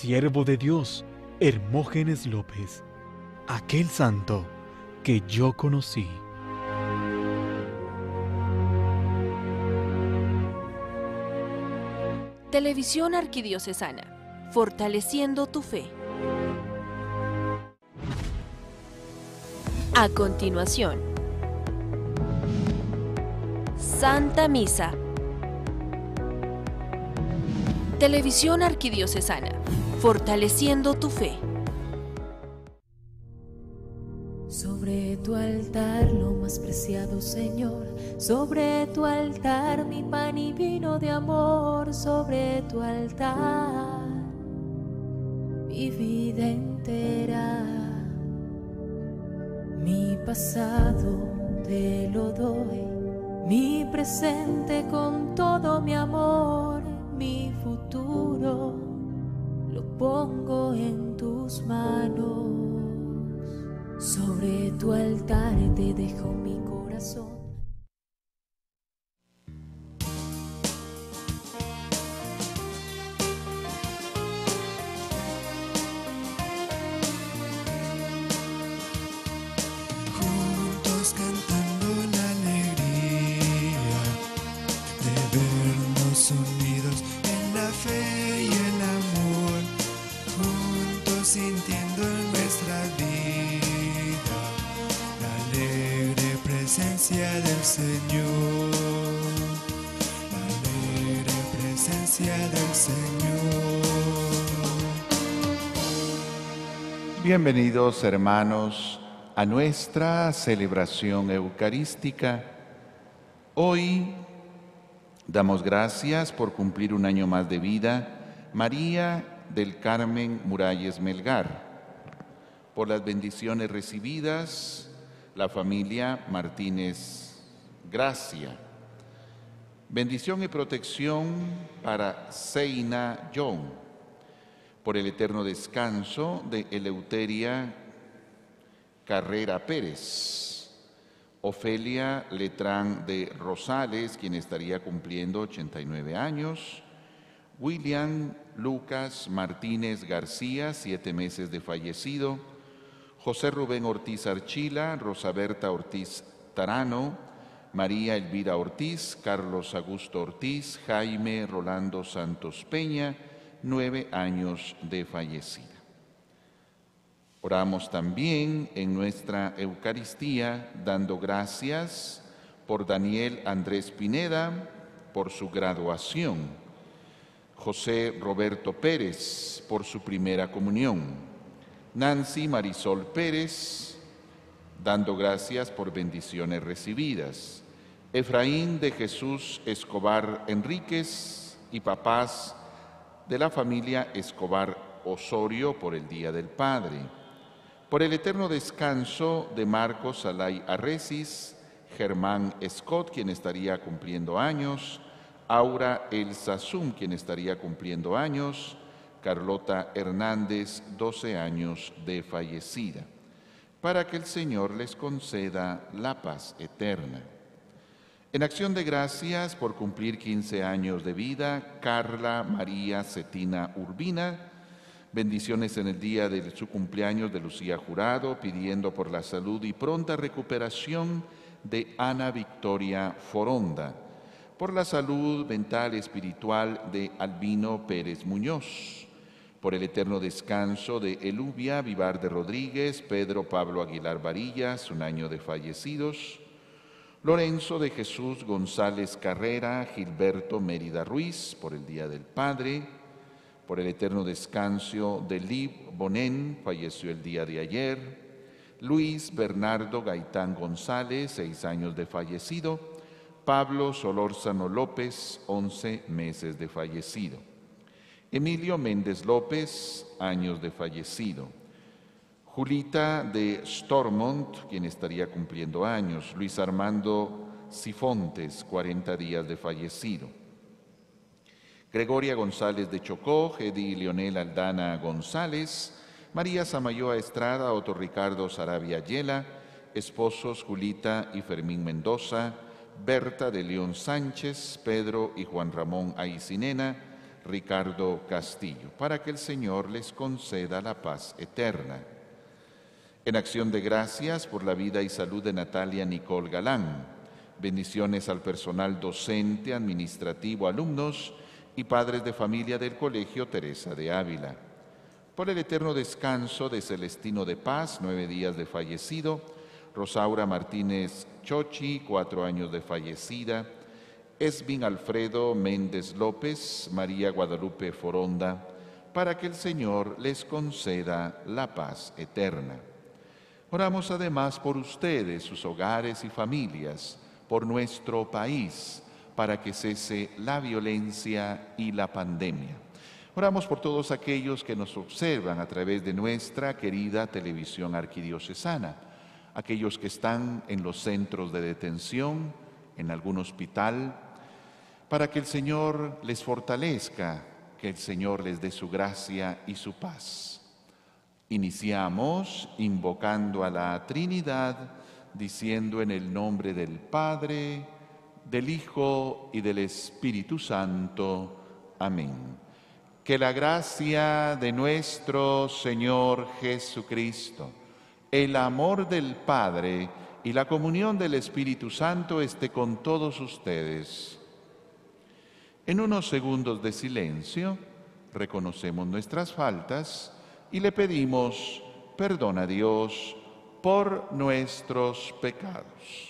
siervo 0.00 0.44
de 0.44 0.56
Dios, 0.56 1.04
Hermógenes 1.40 2.26
López, 2.26 2.82
aquel 3.46 3.86
santo 3.86 4.46
que 5.04 5.22
yo 5.28 5.52
conocí. 5.52 6.08
Televisión 12.50 13.14
Arquidiocesana, 13.14 14.48
fortaleciendo 14.52 15.46
tu 15.46 15.60
fe. 15.60 15.84
A 19.94 20.08
continuación, 20.08 20.98
Santa 23.76 24.48
Misa. 24.48 24.92
Televisión 27.98 28.62
Arquidiocesana, 28.62 29.60
fortaleciendo 30.00 30.94
tu 30.94 31.10
fe. 31.10 31.32
Sobre 34.48 35.18
tu 35.18 35.34
altar, 35.34 36.10
lo 36.10 36.32
más 36.32 36.58
preciado, 36.58 37.20
Señor, 37.20 37.86
sobre 38.16 38.86
tu 38.94 39.04
altar, 39.04 39.84
mi 39.84 40.02
pan 40.02 40.38
y 40.38 40.54
vino 40.54 40.98
de 40.98 41.10
amor, 41.10 41.92
sobre 41.92 42.62
tu 42.62 42.80
altar, 42.80 44.08
mi 45.68 45.90
vida 45.90 46.46
entera, 46.46 47.62
mi 49.84 50.16
pasado 50.24 51.28
te 51.64 52.08
lo 52.08 52.32
doy, 52.32 52.86
mi 53.46 53.86
presente 53.92 54.86
con 54.90 55.34
todo 55.34 55.82
mi 55.82 55.94
amor, 55.94 56.82
mi 57.16 57.52
futuro 57.62 58.89
lo 59.72 59.82
pongo 59.98 60.74
en 60.74 61.16
tus 61.16 61.64
manos. 61.66 62.46
Sobre 63.98 64.70
tu 64.72 64.92
altar 64.92 65.56
te 65.74 65.94
dejo 65.94 66.32
mi 66.32 66.58
corazón. 66.60 67.39
Del 102.20 102.74
Señor. 102.74 103.80
Bienvenidos 107.24 108.04
hermanos 108.04 109.00
a 109.34 109.46
nuestra 109.46 110.30
celebración 110.32 111.30
eucarística. 111.30 112.44
Hoy 113.54 114.14
damos 115.26 115.62
gracias 115.62 116.30
por 116.30 116.52
cumplir 116.52 116.92
un 116.92 117.06
año 117.06 117.26
más 117.26 117.48
de 117.48 117.58
vida 117.58 118.48
María 118.52 119.24
del 119.54 119.78
Carmen 119.78 120.42
Muralles 120.44 121.00
Melgar, 121.00 121.62
por 122.74 122.88
las 122.88 123.02
bendiciones 123.02 123.70
recibidas, 123.70 124.90
la 125.34 125.48
familia 125.48 126.26
Martínez 126.30 127.40
Gracia. 127.90 128.69
Bendición 129.92 130.40
y 130.44 130.46
protección 130.46 131.34
para 131.82 132.30
Seina 132.30 133.28
John 133.34 133.72
por 134.84 134.96
el 134.96 135.04
eterno 135.08 135.42
descanso 135.42 136.44
de 136.48 136.64
Eleuteria 136.70 137.74
Carrera 139.04 139.66
Pérez, 139.66 140.70
Ofelia 141.40 142.24
Letrán 142.30 143.04
de 143.04 143.32
Rosales, 143.36 144.16
quien 144.16 144.34
estaría 144.34 144.78
cumpliendo 144.78 145.40
89 145.40 146.14
años, 146.14 146.84
William 147.58 148.34
Lucas 148.54 149.28
Martínez 149.28 150.04
García, 150.04 150.72
siete 150.72 151.12
meses 151.12 151.50
de 151.50 151.60
fallecido, 151.60 152.38
José 153.18 153.50
Rubén 153.50 153.84
Ortiz 153.84 154.28
Archila, 154.28 154.94
Rosa 154.94 155.32
Berta 155.32 155.68
Ortiz 155.72 156.22
Tarano, 156.54 157.29
María 157.72 158.16
Elvira 158.16 158.56
Ortiz, 158.56 159.16
Carlos 159.22 159.74
Augusto 159.74 160.22
Ortiz, 160.22 160.80
Jaime 160.86 161.46
Rolando 161.46 162.02
Santos 162.02 162.66
Peña, 162.68 163.16
nueve 163.62 164.08
años 164.10 164.74
de 164.82 165.04
fallecida. 165.04 165.66
Oramos 167.42 167.90
también 167.90 168.68
en 168.74 168.92
nuestra 168.92 169.54
Eucaristía 169.56 170.72
dando 170.84 171.18
gracias 171.18 172.22
por 172.66 172.86
Daniel 172.86 173.40
Andrés 173.46 173.90
Pineda, 173.90 174.68
por 175.14 175.30
su 175.30 175.48
graduación, 175.48 176.48
José 177.54 178.14
Roberto 178.20 178.72
Pérez, 178.72 179.64
por 179.68 179.84
su 179.84 180.00
primera 180.00 180.50
comunión, 180.50 181.14
Nancy 181.94 182.46
Marisol 182.46 183.06
Pérez, 183.06 183.96
dando 184.82 185.16
gracias 185.16 185.70
por 185.70 185.92
bendiciones 185.92 186.62
recibidas, 186.62 187.59
Efraín 188.12 188.80
de 188.80 188.90
Jesús 188.90 189.60
Escobar 189.64 190.42
Enríquez 190.48 191.56
y 191.70 191.78
papás 191.78 192.56
de 193.28 193.38
la 193.38 193.50
familia 193.50 194.08
Escobar 194.12 195.00
Osorio 195.04 195.78
por 195.78 195.94
el 195.94 196.08
Día 196.08 196.32
del 196.32 196.48
Padre, 196.48 196.98
por 197.88 198.02
el 198.02 198.12
eterno 198.12 198.48
descanso 198.48 199.52
de 199.54 199.64
Marcos 199.64 200.22
Salay 200.22 200.60
Arresis, 200.66 201.54
Germán 201.96 202.52
Scott, 202.68 203.12
quien 203.12 203.28
estaría 203.28 203.78
cumpliendo 203.78 204.40
años, 204.40 205.00
Aura 205.46 206.08
El 206.10 206.34
Sazum, 206.34 206.90
quien 206.90 207.12
estaría 207.12 207.60
cumpliendo 207.60 208.16
años, 208.16 208.76
Carlota 209.22 209.92
Hernández, 209.94 210.82
12 210.98 211.38
años 211.38 211.92
de 212.04 212.24
fallecida, 212.24 213.04
para 213.80 214.04
que 214.08 214.16
el 214.16 214.24
Señor 214.24 214.72
les 214.72 214.96
conceda 214.96 215.88
la 215.92 216.20
paz 216.20 216.56
eterna. 216.58 217.29
En 218.32 218.44
acción 218.44 218.74
de 218.74 218.84
gracias 218.84 219.56
por 219.56 219.74
cumplir 219.74 220.16
15 220.16 220.62
años 220.62 221.04
de 221.04 221.12
vida, 221.12 221.80
Carla 221.80 222.44
María 222.44 223.02
Cetina 223.02 223.72
Urbina, 223.74 224.52
bendiciones 225.10 225.76
en 225.78 225.88
el 225.88 225.98
día 225.98 226.28
de 226.28 226.48
su 226.56 226.68
cumpleaños 226.68 227.32
de 227.32 227.40
Lucía 227.40 227.76
Jurado, 227.76 228.38
pidiendo 228.38 228.94
por 228.94 229.10
la 229.10 229.24
salud 229.24 229.64
y 229.64 229.72
pronta 229.72 230.14
recuperación 230.14 231.24
de 231.64 231.92
Ana 231.98 232.30
Victoria 232.30 233.16
Foronda, 233.18 233.96
por 234.56 234.72
la 234.72 234.84
salud 234.84 235.44
mental 235.46 235.94
y 235.94 235.98
espiritual 235.98 236.82
de 236.92 237.10
Albino 237.18 237.84
Pérez 237.84 238.24
Muñoz, 238.24 239.08
por 239.60 239.74
el 239.74 239.82
eterno 239.82 240.20
descanso 240.20 241.00
de 241.00 241.14
Elubia 241.14 241.82
Vivar 241.82 242.20
de 242.20 242.28
Rodríguez, 242.28 243.02
Pedro 243.02 243.48
Pablo 243.48 243.82
Aguilar 243.82 244.22
Varillas, 244.22 244.88
un 244.92 245.02
año 245.02 245.28
de 245.28 245.40
fallecidos, 245.40 246.38
Lorenzo 247.22 247.78
de 247.78 247.90
Jesús 247.90 248.44
González 248.44 249.18
Carrera, 249.18 249.86
Gilberto 249.94 250.58
Mérida 250.58 251.04
Ruiz, 251.04 251.54
por 251.60 251.74
el 251.74 251.84
Día 251.84 252.08
del 252.08 252.22
Padre, 252.22 252.82
por 253.66 253.78
el 253.78 253.88
eterno 253.88 254.24
descanso 254.24 255.22
de 255.28 255.38
Liv 255.38 255.70
Bonen, 255.92 256.60
falleció 256.64 257.10
el 257.10 257.22
día 257.22 257.44
de 257.44 257.60
ayer, 257.60 258.78
Luis 258.80 259.34
Bernardo 259.34 260.02
Gaitán 260.02 260.54
González, 260.54 261.32
seis 261.32 261.66
años 261.66 261.94
de 261.94 262.06
fallecido, 262.06 262.80
Pablo 263.44 263.92
Solórzano 263.92 264.66
López, 264.66 265.42
once 265.46 266.02
meses 266.08 266.58
de 266.58 266.68
fallecido, 266.68 267.38
Emilio 268.32 268.78
Méndez 268.78 269.26
López, 269.26 270.06
años 270.18 270.62
de 270.62 270.70
fallecido, 270.70 271.48
Julita 272.52 273.22
de 273.22 273.62
Stormont, 273.64 274.66
quien 274.68 274.84
estaría 274.84 275.28
cumpliendo 275.28 275.84
años, 275.84 276.34
Luis 276.36 276.58
Armando 276.58 277.66
Sifontes, 277.68 278.64
40 278.64 279.16
días 279.16 279.46
de 279.46 279.56
fallecido, 279.56 280.28
Gregoria 281.92 282.34
González 282.34 282.90
de 282.90 283.00
Chocó, 283.00 283.50
Gedi 283.56 283.94
Leonel 283.94 284.36
Aldana 284.36 284.96
González, 284.96 285.96
María 286.34 286.64
Samayoa 286.64 287.16
Estrada, 287.16 287.72
Otto 287.72 287.94
Ricardo 287.94 288.48
Sarabia 288.48 288.98
Yela, 288.98 289.46
esposos 289.94 290.64
Julita 290.64 291.30
y 291.32 291.42
Fermín 291.42 291.84
Mendoza, 291.84 292.54
Berta 293.06 293.52
de 293.52 293.62
León 293.62 293.94
Sánchez, 293.94 294.80
Pedro 294.84 295.34
y 295.36 295.44
Juan 295.44 295.70
Ramón 295.70 296.14
Aicinena, 296.16 296.96
Ricardo 297.44 298.22
Castillo, 298.28 298.90
para 298.98 299.22
que 299.22 299.30
el 299.30 299.38
Señor 299.38 299.88
les 299.88 300.12
conceda 300.12 300.82
la 300.82 301.00
paz 301.00 301.36
eterna. 301.38 302.00
En 303.22 303.36
acción 303.36 303.70
de 303.70 303.82
gracias 303.82 304.46
por 304.46 304.64
la 304.64 304.72
vida 304.72 305.02
y 305.02 305.10
salud 305.10 305.42
de 305.42 305.52
Natalia 305.52 306.06
Nicole 306.06 306.48
Galán. 306.48 307.06
Bendiciones 307.60 308.30
al 308.30 308.40
personal 308.40 308.98
docente, 308.98 309.74
administrativo, 309.74 310.66
alumnos 310.66 311.34
y 311.76 311.84
padres 311.84 312.24
de 312.24 312.32
familia 312.32 312.78
del 312.78 312.96
Colegio 312.96 313.46
Teresa 313.46 313.94
de 313.94 314.10
Ávila. 314.10 314.56
Por 315.34 315.50
el 315.50 315.58
eterno 315.58 315.92
descanso 315.92 316.70
de 316.70 316.80
Celestino 316.80 317.44
de 317.44 317.56
Paz, 317.56 317.98
nueve 318.00 318.26
días 318.26 318.56
de 318.56 318.64
fallecido, 318.64 319.42
Rosaura 319.94 320.46
Martínez 320.46 321.26
Chochi, 321.42 322.00
cuatro 322.00 322.42
años 322.42 322.72
de 322.72 322.80
fallecida, 322.80 323.66
Esvin 324.38 324.82
Alfredo 324.82 325.54
Méndez 325.54 326.16
López, 326.16 326.88
María 326.90 327.30
Guadalupe 327.32 327.92
Foronda, 327.92 328.66
para 329.12 329.36
que 329.36 329.46
el 329.46 329.54
Señor 329.54 330.18
les 330.18 330.42
conceda 330.42 331.42
la 331.44 331.74
paz 331.74 332.14
eterna. 332.16 332.80
Oramos 333.72 334.10
además 334.10 334.58
por 334.58 334.76
ustedes, 334.76 335.44
sus 335.44 335.64
hogares 335.64 336.24
y 336.24 336.28
familias, 336.28 337.16
por 337.48 337.64
nuestro 337.64 338.28
país, 338.28 339.00
para 339.36 339.60
que 339.60 339.72
cese 339.72 340.30
la 340.38 340.58
violencia 340.58 341.74
y 341.76 341.92
la 341.92 342.12
pandemia. 342.12 342.76
Oramos 343.36 343.68
por 343.68 343.80
todos 343.80 344.10
aquellos 344.10 344.64
que 344.64 344.74
nos 344.74 344.96
observan 344.96 345.60
a 345.60 345.68
través 345.68 346.04
de 346.04 346.12
nuestra 346.12 346.76
querida 346.76 347.28
televisión 347.28 347.94
arquidiocesana, 347.94 348.96
aquellos 349.54 349.98
que 349.98 350.08
están 350.08 350.64
en 350.66 350.82
los 350.82 351.00
centros 351.00 351.52
de 351.52 351.60
detención, 351.60 352.52
en 352.96 353.12
algún 353.12 353.38
hospital, 353.38 354.16
para 355.08 355.30
que 355.30 355.38
el 355.38 355.46
Señor 355.46 356.18
les 356.24 356.42
fortalezca, 356.42 357.44
que 357.80 357.90
el 357.90 357.96
Señor 357.96 358.42
les 358.42 358.60
dé 358.60 358.72
su 358.72 358.90
gracia 358.90 359.62
y 359.66 359.76
su 359.76 359.92
paz. 359.92 360.59
Iniciamos 361.52 362.68
invocando 362.78 363.64
a 363.64 363.70
la 363.70 364.06
Trinidad, 364.06 364.92
diciendo 365.34 366.00
en 366.00 366.12
el 366.12 366.32
nombre 366.32 366.72
del 366.72 367.00
Padre, 367.00 367.84
del 368.44 368.70
Hijo 368.70 369.50
y 369.52 369.60
del 369.60 369.78
Espíritu 369.78 370.60
Santo. 370.60 371.96
Amén. 371.98 372.56
Que 373.24 373.36
la 373.36 373.50
gracia 373.50 374.54
de 374.60 374.70
nuestro 374.70 375.68
Señor 375.68 376.46
Jesucristo, 376.60 377.72
el 378.30 378.54
amor 378.54 379.08
del 379.08 379.34
Padre 379.34 380.08
y 380.44 380.52
la 380.52 380.68
comunión 380.68 381.18
del 381.18 381.34
Espíritu 381.34 381.90
Santo 381.90 382.40
esté 382.40 382.68
con 382.68 383.02
todos 383.02 383.40
ustedes. 383.40 384.38
En 385.84 385.98
unos 385.98 386.28
segundos 386.28 386.80
de 386.80 386.92
silencio 386.92 387.76
reconocemos 388.32 389.04
nuestras 389.08 389.52
faltas 389.52 390.36
y 390.72 390.80
le 390.80 390.92
pedimos 390.92 391.82
perdón 392.16 392.58
a 392.58 392.66
Dios 392.66 393.36
por 393.82 394.32
nuestros 394.32 395.34
pecados. 395.40 396.29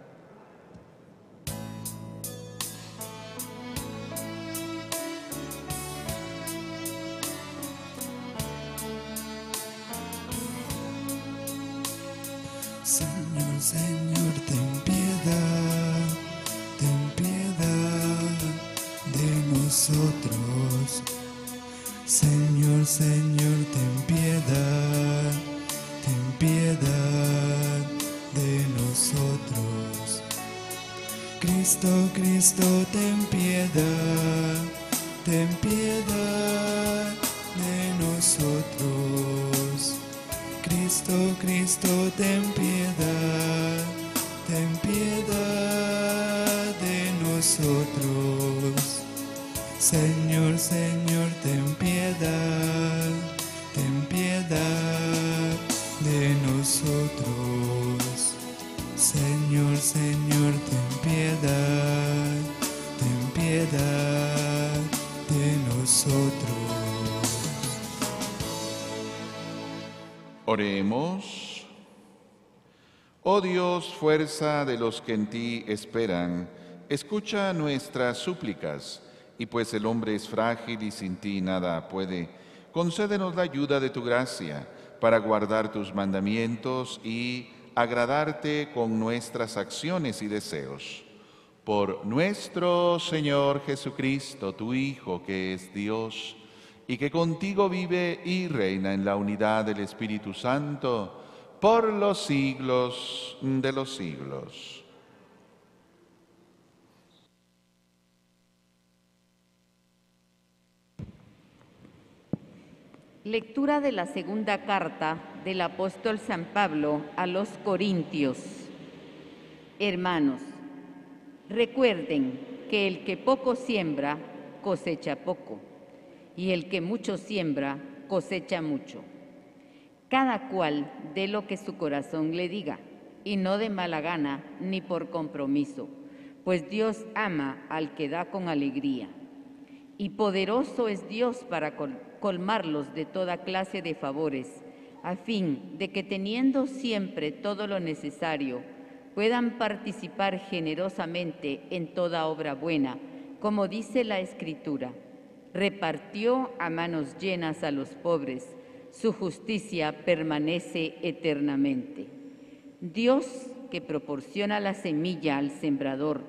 Señor, 13.61 14.33
ten 14.47 14.81
piedad, 14.83 16.07
ten 16.79 16.99
piedad 17.15 18.39
de 19.13 19.29
nosotros. 19.53 21.03
Señor, 22.07 22.87
Señor, 22.87 23.57
ten 23.71 23.93
piedad, 24.07 25.31
ten 26.03 26.23
piedad 26.39 27.85
de 28.33 28.65
nosotros. 28.79 30.23
Cristo, 31.39 32.09
Cristo, 32.15 32.65
ten 32.91 33.23
piedad, 33.27 34.40
Cristo, 41.11 41.35
Cristo, 41.41 41.89
ten 42.15 42.41
piedad, 42.53 43.85
ten 44.47 44.69
piedad 44.77 45.15
de 46.79 47.11
nosotros. 47.21 49.01
Señor, 49.77 50.57
Señor, 50.57 51.27
ten 51.43 51.75
piedad, 51.75 53.09
ten 53.75 54.05
piedad 54.07 55.57
de 55.99 56.33
nosotros. 56.47 58.35
Señor, 58.95 59.77
Señor, 59.77 60.53
ten 60.69 60.89
piedad, 61.03 62.37
ten 62.99 63.31
piedad 63.33 64.20
Oremos. 70.51 71.65
Oh 73.23 73.39
Dios, 73.39 73.93
fuerza 73.93 74.65
de 74.65 74.77
los 74.77 74.99
que 74.99 75.13
en 75.13 75.29
ti 75.29 75.63
esperan, 75.65 76.49
escucha 76.89 77.53
nuestras 77.53 78.17
súplicas, 78.17 79.01
y 79.37 79.45
pues 79.45 79.73
el 79.73 79.85
hombre 79.85 80.13
es 80.13 80.27
frágil 80.27 80.83
y 80.83 80.91
sin 80.91 81.15
ti 81.15 81.39
nada 81.39 81.87
puede, 81.87 82.27
concédenos 82.73 83.33
la 83.33 83.43
ayuda 83.43 83.79
de 83.79 83.91
tu 83.91 84.03
gracia 84.03 84.67
para 84.99 85.19
guardar 85.19 85.71
tus 85.71 85.95
mandamientos 85.95 86.99
y 87.01 87.47
agradarte 87.73 88.71
con 88.73 88.99
nuestras 88.99 89.55
acciones 89.55 90.21
y 90.21 90.27
deseos. 90.27 91.05
Por 91.63 92.05
nuestro 92.05 92.99
Señor 92.99 93.61
Jesucristo, 93.65 94.53
tu 94.53 94.73
Hijo, 94.73 95.23
que 95.23 95.53
es 95.53 95.73
Dios, 95.73 96.35
y 96.91 96.97
que 96.97 97.09
contigo 97.09 97.69
vive 97.69 98.19
y 98.25 98.49
reina 98.49 98.93
en 98.93 99.05
la 99.05 99.15
unidad 99.15 99.63
del 99.63 99.79
Espíritu 99.79 100.33
Santo 100.33 101.23
por 101.61 101.85
los 101.85 102.19
siglos 102.25 103.37
de 103.39 103.71
los 103.71 103.95
siglos. 103.95 104.83
Lectura 113.23 113.79
de 113.79 113.93
la 113.93 114.05
segunda 114.05 114.65
carta 114.65 115.17
del 115.45 115.61
apóstol 115.61 116.19
San 116.19 116.43
Pablo 116.53 117.05
a 117.15 117.25
los 117.25 117.47
Corintios. 117.63 118.37
Hermanos, 119.79 120.41
recuerden 121.47 122.65
que 122.69 122.85
el 122.85 123.05
que 123.05 123.15
poco 123.15 123.55
siembra, 123.55 124.17
cosecha 124.61 125.15
poco, 125.15 125.70
y 126.35 126.51
el 126.51 126.69
que 126.69 126.81
mucho 126.81 127.17
siembra, 127.17 127.77
cosecha 128.07 128.61
mucho. 128.61 129.03
Cada 130.09 130.49
cual 130.49 130.91
dé 131.15 131.27
lo 131.27 131.47
que 131.47 131.57
su 131.57 131.77
corazón 131.77 132.35
le 132.35 132.49
diga, 132.49 132.79
y 133.23 133.37
no 133.37 133.57
de 133.57 133.69
mala 133.69 134.01
gana 134.01 134.43
ni 134.59 134.81
por 134.81 135.09
compromiso, 135.09 135.87
pues 136.43 136.69
Dios 136.69 137.05
ama 137.15 137.65
al 137.69 137.93
que 137.95 138.09
da 138.09 138.25
con 138.25 138.49
alegría. 138.49 139.09
Y 139.97 140.09
poderoso 140.09 140.87
es 140.87 141.07
Dios 141.07 141.45
para 141.49 141.75
colmarlos 142.19 142.93
de 142.93 143.05
toda 143.05 143.43
clase 143.43 143.81
de 143.81 143.95
favores, 143.95 144.63
a 145.03 145.15
fin 145.15 145.77
de 145.77 145.91
que 145.91 146.03
teniendo 146.03 146.67
siempre 146.67 147.31
todo 147.31 147.67
lo 147.67 147.79
necesario, 147.79 148.61
puedan 149.15 149.57
participar 149.57 150.39
generosamente 150.39 151.61
en 151.69 151.93
toda 151.93 152.25
obra 152.27 152.53
buena, 152.53 152.97
como 153.39 153.67
dice 153.67 154.03
la 154.03 154.19
Escritura. 154.19 154.93
Repartió 155.53 156.51
a 156.59 156.69
manos 156.69 157.17
llenas 157.19 157.63
a 157.63 157.71
los 157.71 157.89
pobres, 157.89 158.47
su 158.91 159.13
justicia 159.13 160.05
permanece 160.05 160.95
eternamente. 161.01 162.07
Dios 162.79 163.25
que 163.69 163.81
proporciona 163.81 164.59
la 164.59 164.73
semilla 164.73 165.37
al 165.37 165.51
sembrador 165.51 166.21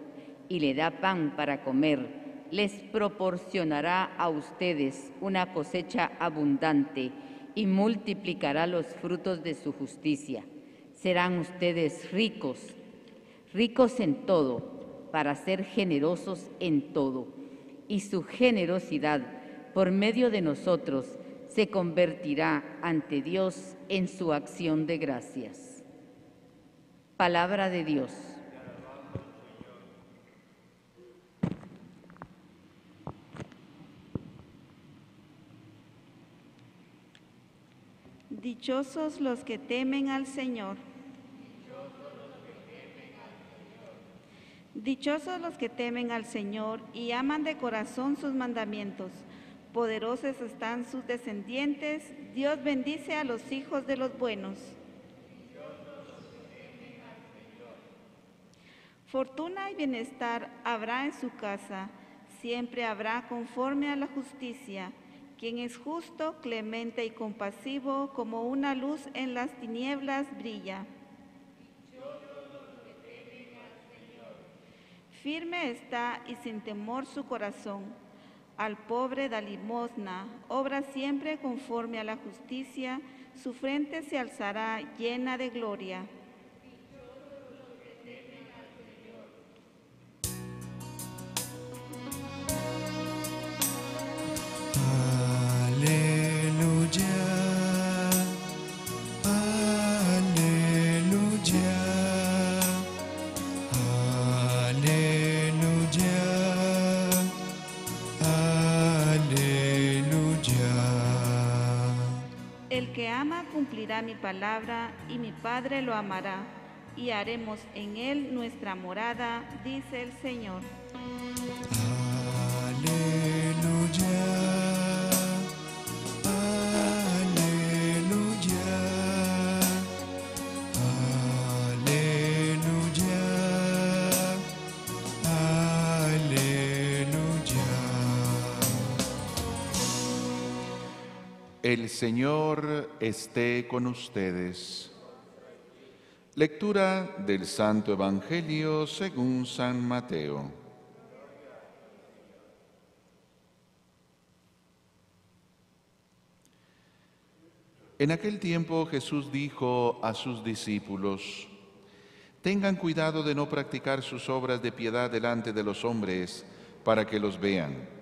y 0.48 0.60
le 0.60 0.74
da 0.74 1.00
pan 1.00 1.34
para 1.36 1.62
comer, 1.62 2.22
les 2.50 2.72
proporcionará 2.72 4.04
a 4.16 4.28
ustedes 4.28 5.10
una 5.20 5.52
cosecha 5.52 6.12
abundante 6.18 7.10
y 7.54 7.66
multiplicará 7.66 8.66
los 8.66 8.86
frutos 8.86 9.42
de 9.42 9.54
su 9.54 9.72
justicia. 9.72 10.44
Serán 10.92 11.38
ustedes 11.38 12.12
ricos, 12.12 12.58
ricos 13.52 14.00
en 14.00 14.26
todo, 14.26 15.08
para 15.10 15.34
ser 15.34 15.64
generosos 15.64 16.50
en 16.60 16.92
todo. 16.92 17.41
Y 17.92 18.00
su 18.00 18.22
generosidad, 18.22 19.20
por 19.74 19.90
medio 19.90 20.30
de 20.30 20.40
nosotros, 20.40 21.06
se 21.48 21.68
convertirá 21.68 22.64
ante 22.80 23.20
Dios 23.20 23.76
en 23.90 24.08
su 24.08 24.32
acción 24.32 24.86
de 24.86 24.96
gracias. 24.96 25.84
Palabra 27.18 27.68
de 27.68 27.84
Dios. 27.84 28.10
Dichosos 38.30 39.20
los 39.20 39.44
que 39.44 39.58
temen 39.58 40.08
al 40.08 40.26
Señor. 40.26 40.91
Dichosos 44.74 45.40
los 45.40 45.58
que 45.58 45.68
temen 45.68 46.10
al 46.10 46.24
Señor 46.24 46.80
y 46.94 47.12
aman 47.12 47.44
de 47.44 47.56
corazón 47.58 48.16
sus 48.16 48.32
mandamientos. 48.32 49.12
Poderosos 49.72 50.40
están 50.40 50.86
sus 50.86 51.06
descendientes. 51.06 52.12
Dios 52.34 52.62
bendice 52.64 53.14
a 53.14 53.24
los 53.24 53.52
hijos 53.52 53.86
de 53.86 53.96
los 53.96 54.18
buenos. 54.18 54.58
Fortuna 59.06 59.70
y 59.70 59.74
bienestar 59.74 60.50
habrá 60.64 61.04
en 61.04 61.12
su 61.12 61.30
casa. 61.36 61.90
Siempre 62.40 62.84
habrá 62.84 63.28
conforme 63.28 63.90
a 63.90 63.96
la 63.96 64.06
justicia 64.06 64.92
quien 65.42 65.58
es 65.58 65.76
justo, 65.76 66.36
clemente 66.40 67.04
y 67.04 67.10
compasivo, 67.10 68.12
como 68.14 68.42
una 68.42 68.76
luz 68.76 69.08
en 69.12 69.34
las 69.34 69.50
tinieblas 69.58 70.28
brilla. 70.38 70.86
Firme 75.22 75.70
está 75.70 76.20
y 76.26 76.34
sin 76.34 76.60
temor 76.62 77.06
su 77.06 77.24
corazón. 77.26 77.84
Al 78.56 78.76
pobre 78.76 79.28
da 79.28 79.40
limosna, 79.40 80.26
obra 80.48 80.82
siempre 80.82 81.38
conforme 81.38 82.00
a 82.00 82.04
la 82.04 82.16
justicia, 82.16 83.00
su 83.40 83.52
frente 83.52 84.02
se 84.02 84.18
alzará 84.18 84.80
llena 84.98 85.38
de 85.38 85.50
gloria. 85.50 86.06
Mi 113.82 114.14
palabra 114.14 114.92
y 115.08 115.18
mi 115.18 115.32
Padre 115.32 115.82
lo 115.82 115.92
amará 115.92 116.44
y 116.96 117.10
haremos 117.10 117.58
en 117.74 117.96
él 117.96 118.32
nuestra 118.32 118.76
morada, 118.76 119.42
dice 119.64 120.02
el 120.02 120.12
Señor. 120.22 120.62
Aleluya. 122.68 124.41
El 141.82 141.88
Señor 141.88 142.90
esté 143.00 143.66
con 143.66 143.88
ustedes. 143.88 144.92
Lectura 146.36 147.16
del 147.26 147.44
Santo 147.44 147.92
Evangelio 147.92 148.86
según 148.86 149.44
San 149.44 149.84
Mateo. 149.84 150.48
En 157.98 158.12
aquel 158.12 158.38
tiempo 158.38 158.86
Jesús 158.86 159.32
dijo 159.32 159.98
a 160.04 160.14
sus 160.14 160.44
discípulos, 160.44 161.48
Tengan 162.42 162.76
cuidado 162.76 163.24
de 163.24 163.34
no 163.34 163.48
practicar 163.48 164.04
sus 164.04 164.28
obras 164.28 164.62
de 164.62 164.70
piedad 164.70 165.10
delante 165.10 165.52
de 165.52 165.64
los 165.64 165.84
hombres 165.84 166.44
para 166.84 167.04
que 167.04 167.18
los 167.18 167.40
vean 167.40 168.01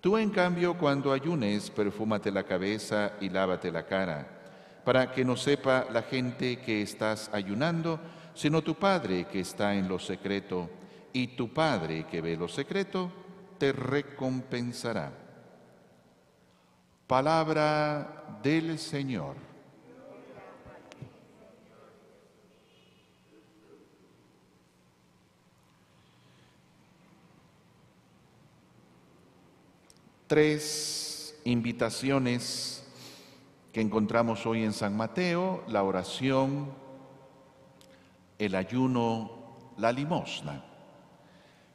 Tú, 0.00 0.16
en 0.16 0.30
cambio, 0.30 0.78
cuando 0.78 1.12
ayunes, 1.12 1.70
perfúmate 1.70 2.30
la 2.30 2.44
cabeza 2.44 3.14
y 3.20 3.28
lávate 3.28 3.72
la 3.72 3.84
cara, 3.84 4.26
para 4.84 5.10
que 5.10 5.24
no 5.24 5.36
sepa 5.36 5.86
la 5.92 6.02
gente 6.02 6.60
que 6.60 6.82
estás 6.82 7.28
ayunando, 7.32 7.98
sino 8.34 8.62
tu 8.62 8.76
Padre 8.76 9.26
que 9.26 9.40
está 9.40 9.74
en 9.74 9.88
lo 9.88 9.98
secreto, 9.98 10.70
y 11.12 11.28
tu 11.28 11.52
Padre 11.52 12.06
que 12.06 12.20
ve 12.20 12.36
lo 12.36 12.46
secreto, 12.46 13.10
te 13.58 13.72
recompensará. 13.72 15.10
Palabra 17.08 18.38
del 18.42 18.78
Señor. 18.78 19.47
Tres 30.28 31.40
invitaciones 31.44 32.86
que 33.72 33.80
encontramos 33.80 34.44
hoy 34.44 34.62
en 34.62 34.74
San 34.74 34.94
Mateo, 34.94 35.64
la 35.68 35.82
oración, 35.82 36.68
el 38.38 38.54
ayuno, 38.54 39.30
la 39.78 39.90
limosna. 39.90 40.62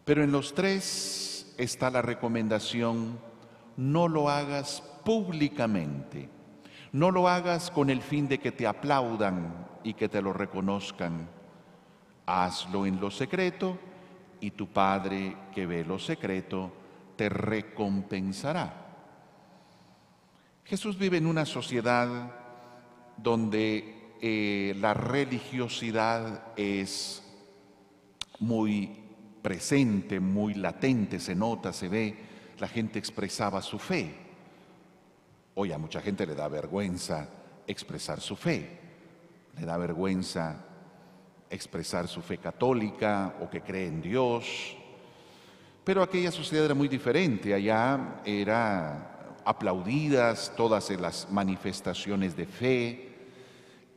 Pero 0.05 0.23
en 0.23 0.31
los 0.31 0.53
tres 0.53 1.51
está 1.57 1.89
la 1.89 2.03
recomendación, 2.03 3.17
no 3.75 4.07
lo 4.07 4.29
hagas 4.29 4.83
públicamente, 5.03 6.29
no 6.91 7.09
lo 7.09 7.27
hagas 7.27 7.71
con 7.71 7.89
el 7.89 8.03
fin 8.03 8.27
de 8.27 8.37
que 8.37 8.51
te 8.51 8.67
aplaudan 8.67 9.67
y 9.83 9.95
que 9.95 10.07
te 10.07 10.21
lo 10.21 10.31
reconozcan. 10.31 11.27
Hazlo 12.27 12.85
en 12.85 13.01
lo 13.01 13.09
secreto 13.09 13.79
y 14.39 14.51
tu 14.51 14.67
Padre 14.67 15.37
que 15.55 15.65
ve 15.65 15.83
lo 15.83 15.97
secreto 15.97 16.82
te 17.15 17.29
recompensará. 17.29 18.83
Jesús 20.65 20.97
vive 20.97 21.17
en 21.17 21.27
una 21.27 21.45
sociedad 21.45 22.31
donde 23.17 24.15
eh, 24.21 24.75
la 24.79 24.93
religiosidad 24.93 26.53
es 26.55 27.21
muy 28.39 29.03
presente, 29.41 30.19
muy 30.19 30.53
latente, 30.53 31.19
se 31.19 31.35
nota, 31.35 31.73
se 31.73 31.89
ve, 31.89 32.15
la 32.59 32.67
gente 32.67 32.99
expresaba 32.99 33.61
su 33.61 33.77
fe. 33.77 34.15
Hoy 35.55 35.71
a 35.71 35.77
mucha 35.77 36.01
gente 36.01 36.25
le 36.25 36.35
da 36.35 36.47
vergüenza 36.47 37.27
expresar 37.67 38.19
su 38.21 38.35
fe, 38.35 38.79
le 39.57 39.65
da 39.65 39.77
vergüenza 39.77 40.65
expresar 41.49 42.07
su 42.07 42.21
fe 42.21 42.37
católica 42.39 43.35
o 43.41 43.49
que 43.49 43.61
cree 43.61 43.87
en 43.87 44.01
Dios, 44.01 44.75
pero 45.83 46.01
aquella 46.01 46.31
sociedad 46.31 46.65
era 46.65 46.75
muy 46.75 46.87
diferente, 46.87 47.53
allá 47.53 48.21
era 48.23 49.29
aplaudidas 49.43 50.53
todas 50.55 50.89
las 50.91 51.29
manifestaciones 51.29 52.35
de 52.37 52.45
fe, 52.45 53.09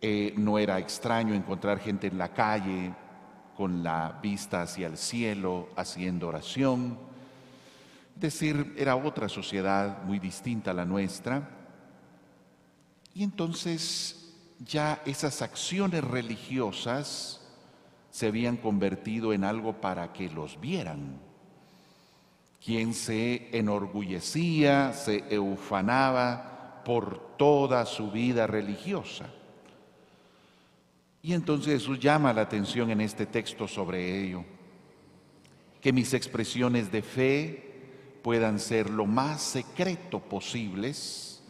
eh, 0.00 0.35
no 0.37 0.59
era 0.59 0.78
extraño 0.78 1.35
encontrar 1.35 1.78
gente 1.78 2.09
en 2.09 2.19
la 2.19 2.33
calle 2.33 2.93
con 3.57 3.83
la 3.83 4.19
vista 4.21 4.62
hacia 4.62 4.88
el 4.88 4.97
cielo 4.97 5.69
haciendo 5.76 6.28
oración. 6.28 6.99
Es 8.16 8.21
decir, 8.21 8.75
era 8.76 8.97
otra 8.97 9.28
sociedad 9.28 10.02
muy 10.02 10.19
distinta 10.19 10.73
a 10.73 10.75
la 10.75 10.85
nuestra. 10.85 11.49
Y 13.14 13.23
entonces 13.23 14.35
ya 14.59 15.00
esas 15.07 15.40
acciones 15.40 16.02
religiosas 16.05 17.40
se 18.11 18.26
habían 18.26 18.57
convertido 18.57 19.33
en 19.33 19.45
algo 19.45 19.81
para 19.81 20.12
que 20.12 20.28
los 20.28 20.61
vieran 20.61 21.25
quien 22.66 22.94
se 22.94 23.48
enorgullecía, 23.57 24.92
se 24.92 25.22
eufanaba 25.31 26.83
por 26.85 27.37
toda 27.37 27.87
su 27.87 28.11
vida 28.11 28.48
religiosa. 28.48 29.31
Y 31.22 31.33
entonces 31.33 31.74
Jesús 31.74 32.00
llama 32.00 32.33
la 32.33 32.40
atención 32.40 32.90
en 32.90 33.00
este 33.00 33.24
texto 33.24 33.68
sobre 33.68 34.20
ello, 34.20 34.44
que 35.81 35.92
mis 35.92 36.12
expresiones 36.12 36.90
de 36.90 37.02
fe 37.02 38.18
puedan 38.20 38.59
ser 38.59 38.90
lo 38.90 39.07
más 39.07 39.42
secreto 39.42 40.18
posibles 40.18 41.40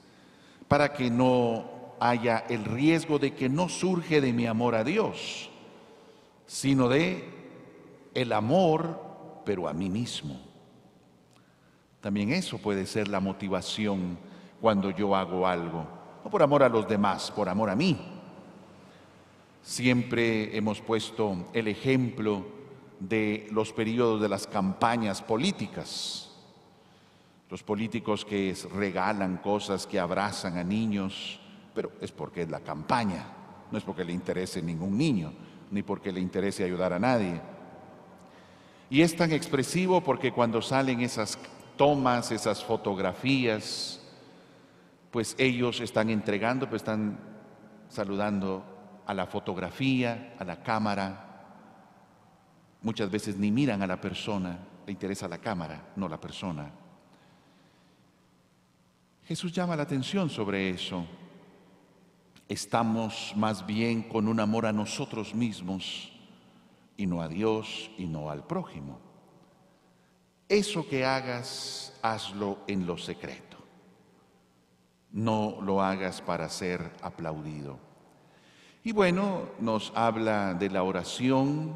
para 0.69 0.93
que 0.93 1.11
no 1.11 1.95
haya 1.99 2.45
el 2.51 2.67
riesgo 2.67 3.19
de 3.19 3.35
que 3.35 3.49
no 3.49 3.71
surge 3.71 4.21
de 4.21 4.35
mi 4.35 4.45
amor 4.45 4.75
a 4.75 4.85
Dios, 4.85 5.49
sino 6.47 6.91
de 6.91 7.25
el 8.13 8.35
amor, 8.35 9.43
pero 9.47 9.67
a 9.67 9.73
mí 9.73 9.89
mismo. 9.89 10.46
También 12.07 12.33
eso 12.33 12.59
puede 12.59 12.87
ser 12.87 13.09
la 13.09 13.19
motivación 13.19 14.17
cuando 14.61 14.91
yo 14.91 15.17
hago 15.17 15.45
algo, 15.45 15.85
no 16.23 16.31
por 16.31 16.41
amor 16.41 16.63
a 16.63 16.69
los 16.69 16.87
demás, 16.87 17.33
por 17.33 17.49
amor 17.49 17.69
a 17.69 17.75
mí. 17.75 17.99
Siempre 19.61 20.57
hemos 20.57 20.81
puesto 20.81 21.49
el 21.53 21.67
ejemplo 21.67 22.47
de 23.01 23.49
los 23.51 23.73
periodos 23.73 24.21
de 24.21 24.29
las 24.29 24.47
campañas 24.47 25.21
políticas. 25.21 26.31
Los 27.51 27.65
políticos 27.65 28.25
que 28.25 28.57
regalan 28.73 29.39
cosas, 29.39 29.85
que 29.85 29.99
abrazan 29.99 30.59
a 30.59 30.63
niños, 30.63 31.41
pero 31.75 31.91
es 32.01 32.13
porque 32.13 32.43
es 32.43 32.49
la 32.49 32.61
campaña, 32.61 33.27
no 33.73 33.79
es 33.79 33.83
porque 33.83 34.05
le 34.05 34.13
interese 34.13 34.63
ningún 34.63 34.97
niño, 34.97 35.33
ni 35.73 35.83
porque 35.83 36.13
le 36.13 36.21
interese 36.21 36.63
ayudar 36.63 36.93
a 36.93 37.01
nadie. 37.01 37.41
Y 38.91 39.03
es 39.03 39.17
tan 39.17 39.33
expresivo 39.33 40.01
porque 40.03 40.31
cuando 40.31 40.63
salen 40.63 41.01
esas 41.01 41.37
tomas, 41.77 42.33
esas 42.33 42.65
fotografías, 42.65 44.01
pues 45.11 45.35
ellos 45.39 45.81
están 45.81 46.11
entregando, 46.11 46.69
pues 46.69 46.83
están 46.83 47.19
saludando 47.89 48.65
a 49.07 49.15
la 49.15 49.27
fotografía, 49.27 50.35
a 50.39 50.45
la 50.45 50.63
cámara. 50.63 51.23
Muchas 52.83 53.11
veces 53.11 53.37
ni 53.37 53.51
miran 53.51 53.83
a 53.83 53.87
la 53.87 54.01
persona, 54.01 54.59
le 54.85 54.93
interesa 54.93 55.29
la 55.29 55.39
cámara, 55.39 55.93
no 55.97 56.09
la 56.09 56.21
persona. 56.21 56.71
Jesús 59.25 59.53
llama 59.53 59.75
la 59.77 59.83
atención 59.83 60.31
sobre 60.31 60.71
eso. 60.71 61.05
Estamos 62.49 63.33
más 63.37 63.67
bien 63.67 64.03
con 64.05 64.29
un 64.29 64.39
amor 64.39 64.67
a 64.67 64.73
nosotros 64.73 65.35
mismos 65.35 66.13
y 66.97 67.07
no 67.07 67.21
a 67.21 67.29
Dios 67.29 67.91
y 67.99 68.07
no 68.07 68.31
al 68.31 68.47
prójimo. 68.47 69.06
Eso 70.49 70.89
que 70.89 71.05
hagas, 71.05 71.93
hazlo 72.03 72.59
en 72.69 72.87
lo 72.87 72.97
secreto. 72.97 73.57
No 75.11 75.59
lo 75.61 75.83
hagas 75.83 76.21
para 76.21 76.49
ser 76.49 76.93
aplaudido. 77.03 77.79
Y 78.85 78.93
bueno, 78.93 79.49
nos 79.59 79.93
habla 79.97 80.55
de 80.55 80.71
la 80.71 80.85
oración, 80.85 81.75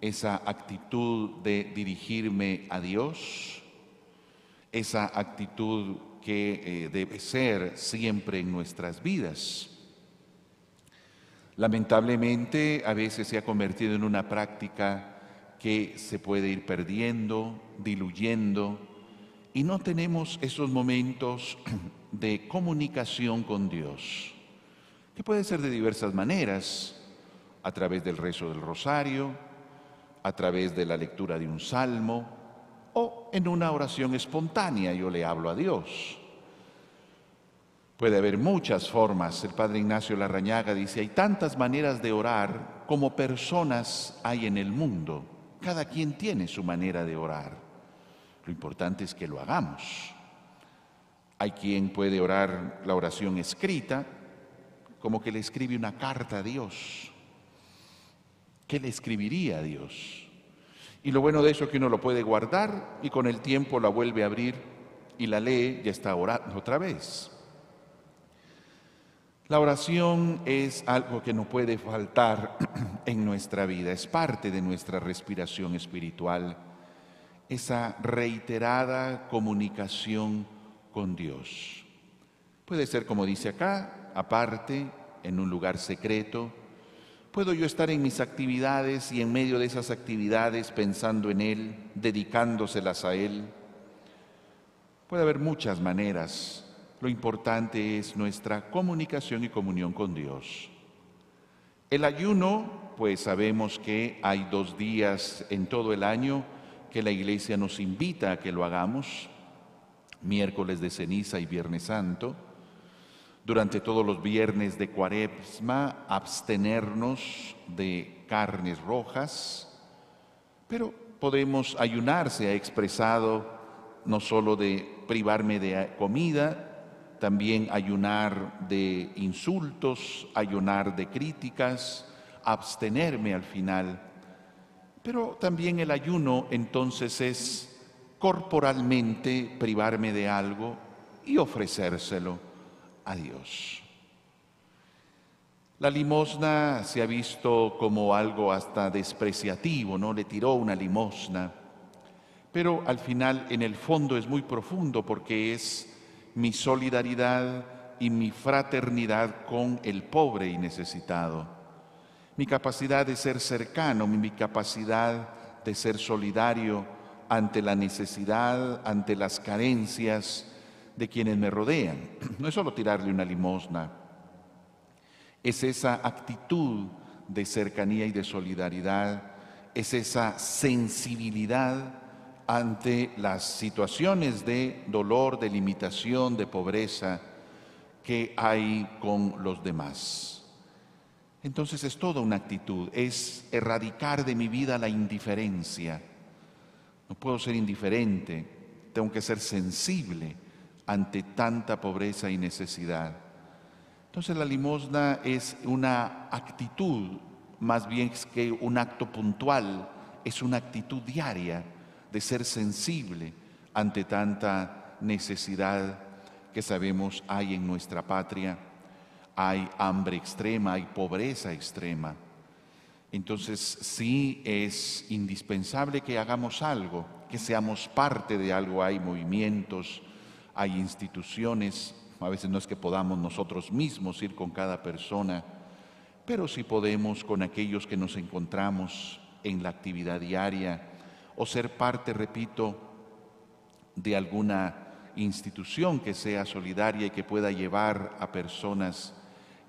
esa 0.00 0.36
actitud 0.46 1.42
de 1.42 1.72
dirigirme 1.74 2.66
a 2.70 2.80
Dios, 2.80 3.62
esa 4.72 5.10
actitud 5.18 5.96
que 6.22 6.62
eh, 6.64 6.88
debe 6.88 7.20
ser 7.20 7.76
siempre 7.76 8.38
en 8.38 8.50
nuestras 8.50 9.02
vidas. 9.02 9.70
Lamentablemente 11.56 12.82
a 12.86 12.94
veces 12.94 13.28
se 13.28 13.36
ha 13.36 13.44
convertido 13.44 13.94
en 13.94 14.02
una 14.04 14.26
práctica 14.26 15.13
que 15.64 15.94
se 15.96 16.18
puede 16.18 16.48
ir 16.48 16.66
perdiendo, 16.66 17.58
diluyendo, 17.78 18.78
y 19.54 19.64
no 19.64 19.78
tenemos 19.78 20.38
esos 20.42 20.68
momentos 20.68 21.56
de 22.12 22.46
comunicación 22.48 23.44
con 23.44 23.70
Dios, 23.70 24.34
que 25.16 25.24
puede 25.24 25.42
ser 25.42 25.62
de 25.62 25.70
diversas 25.70 26.12
maneras, 26.12 27.00
a 27.62 27.72
través 27.72 28.04
del 28.04 28.18
rezo 28.18 28.50
del 28.50 28.60
rosario, 28.60 29.30
a 30.22 30.32
través 30.32 30.76
de 30.76 30.84
la 30.84 30.98
lectura 30.98 31.38
de 31.38 31.48
un 31.48 31.58
salmo, 31.58 32.28
o 32.92 33.30
en 33.32 33.48
una 33.48 33.70
oración 33.70 34.14
espontánea 34.14 34.92
yo 34.92 35.08
le 35.08 35.24
hablo 35.24 35.48
a 35.48 35.54
Dios. 35.54 36.18
Puede 37.96 38.18
haber 38.18 38.36
muchas 38.36 38.90
formas. 38.90 39.42
El 39.44 39.54
padre 39.54 39.78
Ignacio 39.78 40.14
Larrañaga 40.14 40.74
dice, 40.74 41.00
hay 41.00 41.08
tantas 41.08 41.56
maneras 41.56 42.02
de 42.02 42.12
orar 42.12 42.84
como 42.86 43.16
personas 43.16 44.20
hay 44.22 44.44
en 44.44 44.58
el 44.58 44.70
mundo. 44.70 45.30
Cada 45.64 45.86
quien 45.86 46.12
tiene 46.18 46.46
su 46.46 46.62
manera 46.62 47.06
de 47.06 47.16
orar. 47.16 47.56
Lo 48.44 48.52
importante 48.52 49.02
es 49.02 49.14
que 49.14 49.26
lo 49.26 49.40
hagamos. 49.40 50.12
Hay 51.38 51.52
quien 51.52 51.88
puede 51.88 52.20
orar 52.20 52.82
la 52.84 52.94
oración 52.94 53.38
escrita, 53.38 54.04
como 55.00 55.22
que 55.22 55.32
le 55.32 55.38
escribe 55.38 55.74
una 55.74 55.96
carta 55.96 56.38
a 56.38 56.42
Dios. 56.42 57.10
¿Qué 58.66 58.78
le 58.78 58.88
escribiría 58.88 59.60
a 59.60 59.62
Dios? 59.62 60.28
Y 61.02 61.12
lo 61.12 61.22
bueno 61.22 61.42
de 61.42 61.52
eso 61.52 61.64
es 61.64 61.70
que 61.70 61.78
uno 61.78 61.88
lo 61.88 61.98
puede 61.98 62.22
guardar 62.22 62.98
y 63.02 63.08
con 63.08 63.26
el 63.26 63.40
tiempo 63.40 63.80
la 63.80 63.88
vuelve 63.88 64.22
a 64.22 64.26
abrir 64.26 64.56
y 65.16 65.26
la 65.26 65.40
lee 65.40 65.80
y 65.82 65.88
está 65.88 66.14
orando 66.14 66.58
otra 66.58 66.76
vez. 66.76 67.33
La 69.48 69.60
oración 69.60 70.40
es 70.46 70.82
algo 70.86 71.22
que 71.22 71.34
no 71.34 71.46
puede 71.46 71.76
faltar 71.76 72.56
en 73.04 73.26
nuestra 73.26 73.66
vida, 73.66 73.92
es 73.92 74.06
parte 74.06 74.50
de 74.50 74.62
nuestra 74.62 75.00
respiración 75.00 75.74
espiritual, 75.74 76.56
esa 77.50 77.94
reiterada 78.00 79.28
comunicación 79.28 80.46
con 80.92 81.14
Dios. 81.14 81.84
Puede 82.64 82.86
ser 82.86 83.04
como 83.04 83.26
dice 83.26 83.50
acá, 83.50 84.10
aparte, 84.14 84.90
en 85.22 85.38
un 85.38 85.50
lugar 85.50 85.76
secreto. 85.76 86.50
Puedo 87.30 87.52
yo 87.52 87.66
estar 87.66 87.90
en 87.90 88.00
mis 88.00 88.20
actividades 88.20 89.12
y 89.12 89.20
en 89.20 89.30
medio 89.30 89.58
de 89.58 89.66
esas 89.66 89.90
actividades 89.90 90.70
pensando 90.70 91.30
en 91.30 91.42
Él, 91.42 91.90
dedicándoselas 91.94 93.04
a 93.04 93.14
Él. 93.14 93.44
Puede 95.06 95.22
haber 95.22 95.38
muchas 95.38 95.82
maneras 95.82 96.63
lo 97.00 97.08
importante 97.08 97.98
es 97.98 98.16
nuestra 98.16 98.70
comunicación 98.70 99.44
y 99.44 99.48
comunión 99.48 99.92
con 99.92 100.14
Dios. 100.14 100.70
El 101.90 102.04
ayuno, 102.04 102.92
pues 102.96 103.20
sabemos 103.20 103.78
que 103.78 104.18
hay 104.22 104.48
dos 104.50 104.76
días 104.78 105.46
en 105.50 105.66
todo 105.66 105.92
el 105.92 106.02
año 106.02 106.44
que 106.90 107.02
la 107.02 107.10
iglesia 107.10 107.56
nos 107.56 107.80
invita 107.80 108.32
a 108.32 108.38
que 108.38 108.52
lo 108.52 108.64
hagamos, 108.64 109.28
miércoles 110.22 110.80
de 110.80 110.90
ceniza 110.90 111.38
y 111.40 111.46
viernes 111.46 111.84
santo. 111.84 112.34
Durante 113.44 113.80
todos 113.80 114.06
los 114.06 114.22
viernes 114.22 114.78
de 114.78 114.88
cuaresma, 114.88 116.04
abstenernos 116.08 117.54
de 117.68 118.24
carnes 118.26 118.80
rojas, 118.80 119.70
pero 120.68 120.94
podemos 121.20 121.76
ayunar, 121.78 122.30
se 122.30 122.48
ha 122.48 122.54
expresado 122.54 123.44
no 124.04 124.20
solo 124.20 124.56
de 124.56 124.88
privarme 125.06 125.60
de 125.60 125.94
comida, 125.98 126.73
también 127.24 127.68
ayunar 127.70 128.68
de 128.68 129.10
insultos, 129.16 130.28
ayunar 130.34 130.94
de 130.94 131.06
críticas, 131.06 132.06
abstenerme 132.44 133.32
al 133.32 133.42
final. 133.42 133.98
Pero 135.02 135.38
también 135.40 135.80
el 135.80 135.90
ayuno 135.90 136.48
entonces 136.50 137.18
es 137.22 137.80
corporalmente 138.18 139.56
privarme 139.58 140.12
de 140.12 140.28
algo 140.28 140.76
y 141.24 141.38
ofrecérselo 141.38 142.38
a 143.06 143.16
Dios. 143.16 143.82
La 145.78 145.88
limosna 145.88 146.84
se 146.84 147.00
ha 147.00 147.06
visto 147.06 147.76
como 147.78 148.14
algo 148.14 148.52
hasta 148.52 148.90
despreciativo, 148.90 149.96
¿no? 149.96 150.12
Le 150.12 150.24
tiró 150.24 150.52
una 150.52 150.74
limosna, 150.74 151.50
pero 152.52 152.84
al 152.86 152.98
final 152.98 153.46
en 153.48 153.62
el 153.62 153.76
fondo 153.76 154.18
es 154.18 154.28
muy 154.28 154.42
profundo 154.42 155.02
porque 155.02 155.54
es 155.54 155.90
mi 156.34 156.52
solidaridad 156.52 157.64
y 158.00 158.10
mi 158.10 158.30
fraternidad 158.30 159.46
con 159.46 159.80
el 159.82 160.02
pobre 160.02 160.48
y 160.48 160.58
necesitado, 160.58 161.46
mi 162.36 162.46
capacidad 162.46 163.06
de 163.06 163.16
ser 163.16 163.38
cercano, 163.38 164.06
mi 164.06 164.30
capacidad 164.30 165.28
de 165.64 165.74
ser 165.74 165.98
solidario 165.98 166.84
ante 167.28 167.62
la 167.62 167.74
necesidad, 167.74 168.80
ante 168.84 169.14
las 169.16 169.38
carencias 169.38 170.46
de 170.96 171.08
quienes 171.08 171.36
me 171.36 171.50
rodean. 171.50 172.10
No 172.38 172.48
es 172.48 172.54
solo 172.54 172.72
tirarle 172.74 173.10
una 173.10 173.24
limosna, 173.24 173.90
es 175.42 175.62
esa 175.62 176.00
actitud 176.02 176.88
de 177.28 177.44
cercanía 177.44 178.06
y 178.06 178.12
de 178.12 178.24
solidaridad, 178.24 179.22
es 179.74 179.94
esa 179.94 180.38
sensibilidad 180.38 182.03
ante 182.46 183.12
las 183.16 183.44
situaciones 183.44 184.44
de 184.44 184.84
dolor, 184.86 185.38
de 185.38 185.50
limitación, 185.50 186.36
de 186.36 186.46
pobreza 186.46 187.20
que 188.02 188.34
hay 188.36 188.86
con 189.00 189.42
los 189.42 189.62
demás. 189.62 190.44
Entonces 191.42 191.84
es 191.84 191.98
toda 191.98 192.20
una 192.20 192.36
actitud, 192.36 192.88
es 192.92 193.46
erradicar 193.52 194.24
de 194.24 194.34
mi 194.34 194.48
vida 194.48 194.78
la 194.78 194.88
indiferencia. 194.88 196.02
No 197.08 197.14
puedo 197.14 197.38
ser 197.38 197.54
indiferente, 197.54 198.46
tengo 198.92 199.10
que 199.10 199.20
ser 199.20 199.40
sensible 199.40 200.36
ante 200.86 201.22
tanta 201.22 201.80
pobreza 201.80 202.30
y 202.30 202.38
necesidad. 202.38 203.16
Entonces 204.06 204.36
la 204.36 204.44
limosna 204.44 205.20
es 205.24 205.56
una 205.64 206.28
actitud, 206.30 207.18
más 207.60 207.88
bien 207.88 208.10
que 208.32 208.52
un 208.52 208.78
acto 208.78 209.10
puntual, 209.10 209.88
es 210.24 210.40
una 210.40 210.58
actitud 210.58 211.02
diaria 211.02 211.64
de 212.14 212.20
ser 212.20 212.44
sensible 212.44 213.32
ante 213.74 214.04
tanta 214.04 214.94
necesidad 215.00 215.98
que 216.52 216.62
sabemos 216.62 217.24
hay 217.26 217.54
en 217.54 217.66
nuestra 217.66 218.06
patria. 218.06 218.56
Hay 219.34 219.68
hambre 219.78 220.16
extrema, 220.16 220.74
hay 220.74 220.84
pobreza 220.84 221.52
extrema. 221.52 222.14
Entonces 223.10 223.58
sí 223.58 224.40
es 224.44 225.06
indispensable 225.10 226.02
que 226.02 226.16
hagamos 226.16 226.62
algo, 226.62 227.04
que 227.28 227.36
seamos 227.36 227.88
parte 227.88 228.38
de 228.38 228.52
algo. 228.52 228.84
Hay 228.84 229.00
movimientos, 229.00 230.00
hay 230.54 230.70
instituciones, 230.70 231.96
a 232.20 232.28
veces 232.28 232.48
no 232.48 232.58
es 232.58 232.68
que 232.68 232.76
podamos 232.76 233.18
nosotros 233.18 233.72
mismos 233.72 234.22
ir 234.22 234.36
con 234.36 234.50
cada 234.50 234.84
persona, 234.84 235.42
pero 236.24 236.46
sí 236.46 236.62
podemos 236.62 237.24
con 237.24 237.42
aquellos 237.42 237.88
que 237.88 237.96
nos 237.96 238.16
encontramos 238.16 239.18
en 239.42 239.64
la 239.64 239.70
actividad 239.70 240.20
diaria, 240.20 240.93
o 241.36 241.46
ser 241.46 241.76
parte, 241.76 242.12
repito, 242.12 242.76
de 243.96 244.16
alguna 244.16 244.74
institución 245.16 246.00
que 246.00 246.14
sea 246.14 246.44
solidaria 246.44 247.06
y 247.06 247.10
que 247.10 247.24
pueda 247.24 247.50
llevar 247.50 248.16
a 248.18 248.32
personas 248.32 249.14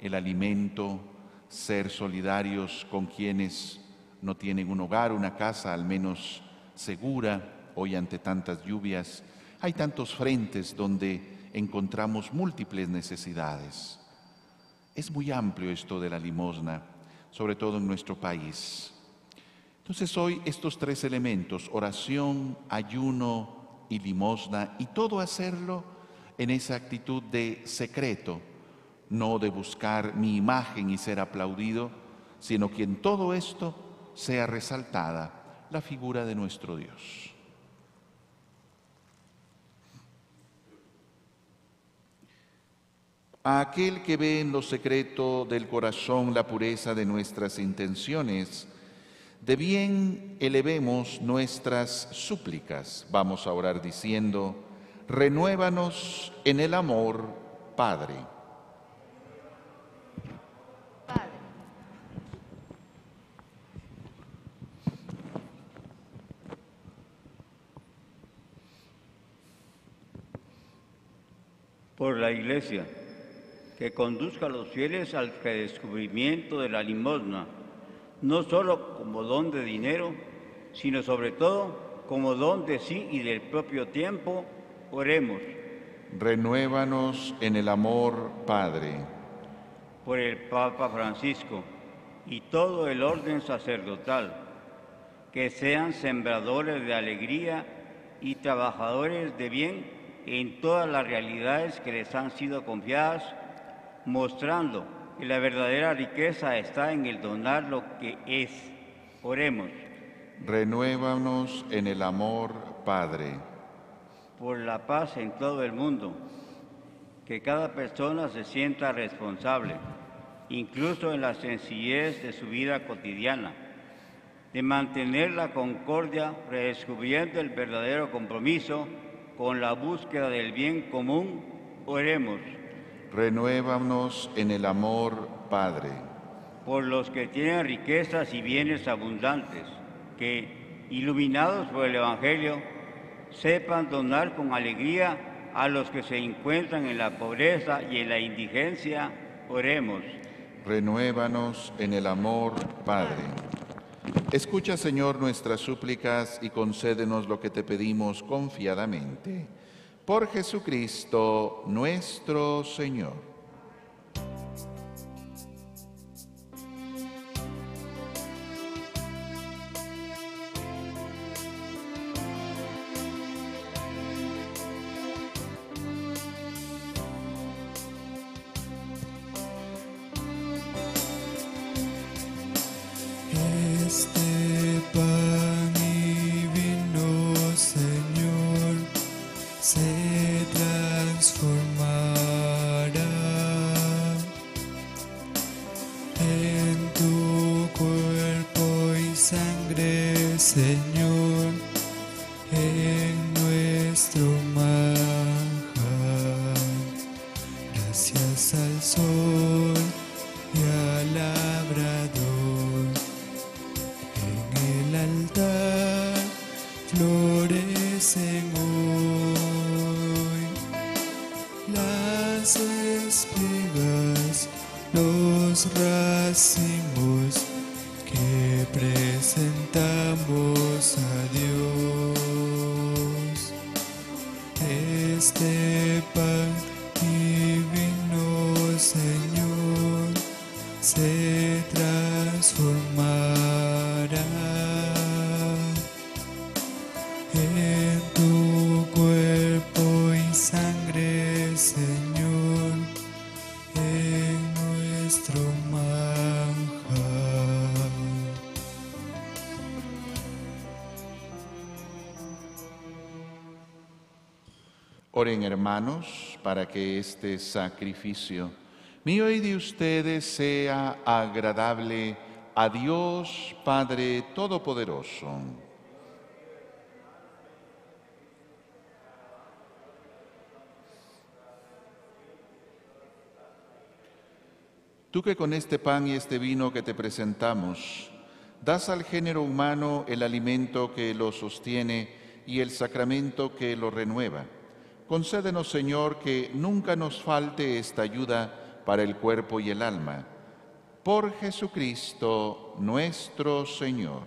el 0.02 0.14
alimento, 0.14 1.00
ser 1.48 1.90
solidarios 1.90 2.86
con 2.90 3.06
quienes 3.06 3.82
no 4.22 4.36
tienen 4.36 4.70
un 4.70 4.82
hogar, 4.82 5.12
una 5.12 5.36
casa 5.36 5.74
al 5.74 5.86
menos 5.86 6.42
segura, 6.74 7.72
hoy 7.76 7.96
ante 7.96 8.20
tantas 8.20 8.64
lluvias. 8.66 9.24
Hay 9.62 9.74
tantos 9.74 10.16
frentes 10.16 10.76
donde 10.76 11.50
encontramos 11.54 12.34
múltiples 12.34 12.90
necesidades. 12.90 14.00
Es 14.96 15.12
muy 15.12 15.32
amplio 15.32 15.72
esto 15.72 16.00
de 16.00 16.10
la 16.10 16.20
limosna, 16.20 16.82
sobre 17.32 17.56
todo 17.56 17.78
en 17.78 17.88
nuestro 17.88 18.16
país. 18.16 18.95
Entonces 19.86 20.18
hoy 20.18 20.42
estos 20.46 20.80
tres 20.80 21.04
elementos, 21.04 21.70
oración, 21.72 22.58
ayuno 22.70 23.86
y 23.88 24.00
limosna, 24.00 24.76
y 24.80 24.88
todo 24.88 25.20
hacerlo 25.20 25.84
en 26.40 26.50
esa 26.50 26.74
actitud 26.74 27.22
de 27.22 27.62
secreto, 27.66 28.42
no 29.12 29.38
de 29.38 29.50
buscar 29.50 30.16
mi 30.16 30.38
imagen 30.38 30.90
y 30.90 30.98
ser 30.98 31.20
aplaudido, 31.20 31.92
sino 32.40 32.72
que 32.72 32.82
en 32.82 33.00
todo 33.00 33.36
esto 33.36 33.76
sea 34.16 34.48
resaltada 34.48 35.68
la 35.70 35.82
figura 35.82 36.26
de 36.26 36.34
nuestro 36.34 36.78
Dios. 36.78 37.32
A 43.44 43.60
aquel 43.60 44.02
que 44.02 44.18
ve 44.18 44.40
en 44.40 44.52
lo 44.52 44.64
secreto 44.64 45.46
del 45.46 45.68
corazón 45.68 46.34
la 46.34 46.48
pureza 46.48 46.96
de 46.96 47.06
nuestras 47.06 47.60
intenciones, 47.60 48.68
de 49.46 49.56
bien 49.56 50.38
elevemos 50.40 51.22
nuestras 51.22 52.10
súplicas. 52.12 53.06
Vamos 53.12 53.46
a 53.46 53.54
orar 53.54 53.80
diciendo, 53.80 54.56
renuévanos 55.08 56.34
en 56.46 56.60
el 56.60 56.74
amor, 56.74 57.26
Padre. 57.76 58.16
Por 71.96 72.18
la 72.18 72.32
Iglesia, 72.32 72.88
que 73.78 73.94
conduzca 73.94 74.48
a 74.48 74.50
los 74.50 74.70
fieles 74.70 75.14
al 75.14 75.32
redescubrimiento 75.44 76.60
de 76.60 76.70
la 76.70 76.82
limosna 76.82 77.46
no 78.22 78.44
solo 78.44 78.95
como 79.16 79.30
don 79.30 79.50
de 79.50 79.64
dinero, 79.64 80.14
sino 80.74 81.02
sobre 81.02 81.32
todo 81.32 82.04
como 82.06 82.36
don 82.36 82.66
de 82.66 82.80
sí 82.80 83.08
y 83.12 83.20
del 83.20 83.40
propio 83.40 83.88
tiempo, 83.88 84.44
oremos. 84.92 85.40
Renuévanos 86.20 87.34
en 87.40 87.56
el 87.56 87.70
amor, 87.70 88.30
Padre. 88.46 88.98
Por 90.04 90.20
el 90.20 90.36
Papa 90.50 90.90
Francisco 90.90 91.64
y 92.26 92.42
todo 92.42 92.90
el 92.90 93.02
orden 93.02 93.40
sacerdotal, 93.40 94.36
que 95.32 95.50
sean 95.50 95.94
sembradores 95.94 96.86
de 96.86 96.94
alegría 96.94 97.66
y 98.20 98.36
trabajadores 98.36 99.38
de 99.38 99.48
bien 99.48 99.86
en 100.26 100.60
todas 100.60 100.90
las 100.90 101.08
realidades 101.08 101.80
que 101.80 101.94
les 101.94 102.14
han 102.14 102.32
sido 102.32 102.66
confiadas, 102.66 103.24
mostrando 104.04 104.86
y 105.22 105.24
la 105.24 105.40
verdadera 105.40 105.94
riqueza 105.94 106.58
está 106.58 106.92
en 106.92 107.06
el 107.06 107.22
donar 107.22 107.64
lo 107.64 107.82
que 107.98 108.18
es. 108.28 108.75
Oremos. 109.28 109.72
Renuévanos 110.46 111.66
en 111.72 111.88
el 111.88 112.04
amor, 112.04 112.54
Padre. 112.86 113.40
Por 114.38 114.60
la 114.60 114.86
paz 114.86 115.18
en 115.18 115.32
todo 115.40 115.64
el 115.64 115.74
mundo 115.74 116.16
que 117.26 117.42
cada 117.42 117.74
persona 117.74 118.30
se 118.30 118.44
sienta 118.44 118.92
responsable, 118.92 119.78
incluso 120.50 121.12
en 121.12 121.22
la 121.22 121.34
sencillez 121.34 122.22
de 122.22 122.34
su 122.34 122.46
vida 122.46 122.86
cotidiana, 122.86 123.52
de 124.54 124.62
mantener 124.62 125.32
la 125.32 125.54
concordia, 125.54 126.36
redescubriendo 126.52 127.40
el 127.40 127.50
verdadero 127.50 128.12
compromiso 128.12 128.88
con 129.40 129.60
la 129.60 129.74
búsqueda 129.74 130.30
del 130.30 130.52
bien 130.52 130.92
común, 130.92 131.44
oremos. 131.88 132.42
Renuévanos 133.12 134.30
en 134.36 134.52
el 134.52 134.66
amor, 134.66 135.28
Padre. 135.50 136.05
Por 136.66 136.84
los 136.84 137.10
que 137.12 137.28
tienen 137.28 137.66
riquezas 137.66 138.34
y 138.34 138.42
bienes 138.42 138.88
abundantes, 138.88 139.64
que, 140.18 140.88
iluminados 140.90 141.68
por 141.68 141.86
el 141.86 141.96
Evangelio, 141.96 142.62
sepan 143.30 143.90
donar 143.90 144.36
con 144.36 144.54
alegría 144.54 145.52
a 145.54 145.68
los 145.68 145.90
que 145.90 146.04
se 146.04 146.18
encuentran 146.18 146.86
en 146.86 146.98
la 146.98 147.18
pobreza 147.18 147.82
y 147.90 147.98
en 147.98 148.10
la 148.10 148.20
indigencia, 148.20 149.12
oremos. 149.48 150.02
Renuévanos 150.66 151.72
en 151.78 151.94
el 151.94 152.08
amor, 152.08 152.54
Padre. 152.84 153.24
Escucha, 154.32 154.76
Señor, 154.76 155.20
nuestras 155.20 155.62
súplicas 155.62 156.40
y 156.42 156.50
concédenos 156.50 157.28
lo 157.28 157.40
que 157.40 157.52
te 157.52 157.64
pedimos 157.64 158.24
confiadamente. 158.24 159.48
Por 160.04 160.28
Jesucristo 160.28 161.64
nuestro 161.68 162.64
Señor. 162.64 163.35
Se 240.86 241.64
transformará 241.74 242.46
en 247.34 248.00
tu 248.14 248.86
cuerpo 248.94 250.14
y 250.14 250.34
sangre, 250.36 251.58
Señor, 251.58 252.72
en 253.74 254.54
nuestro 254.54 255.42
manjar. 255.72 256.54
Oren 265.14 265.42
hermanos 265.42 266.38
para 266.44 266.68
que 266.68 267.00
este 267.00 267.40
sacrificio 267.40 268.65
mío 269.06 269.30
y 269.30 269.40
de 269.40 269.56
ustedes 269.56 270.26
sea 270.26 270.98
agradable 271.06 272.18
a 272.56 272.70
Dios 272.70 273.56
Padre 273.64 274.24
Todopoderoso. 274.34 275.30
Tú 285.12 285.22
que 285.22 285.36
con 285.36 285.54
este 285.54 285.78
pan 285.78 286.08
y 286.08 286.14
este 286.14 286.40
vino 286.40 286.74
que 286.74 286.82
te 286.82 286.96
presentamos, 286.96 288.10
das 288.60 288.90
al 288.90 289.04
género 289.04 289.44
humano 289.44 290.04
el 290.08 290.24
alimento 290.24 290.96
que 290.96 291.14
lo 291.14 291.32
sostiene 291.32 292.10
y 292.48 292.60
el 292.60 292.72
sacramento 292.72 293.56
que 293.56 293.76
lo 293.76 293.92
renueva. 293.92 294.46
Concédenos, 295.08 295.70
Señor, 295.70 296.18
que 296.18 296.50
nunca 296.56 296.96
nos 296.96 297.22
falte 297.22 297.78
esta 297.78 298.02
ayuda 298.02 298.65
para 298.86 299.04
el 299.04 299.16
cuerpo 299.16 299.60
y 299.60 299.72
el 299.72 299.82
alma. 299.82 300.26
Por 301.04 301.34
Jesucristo 301.40 302.76
nuestro 302.78 303.66
Señor. 303.66 304.22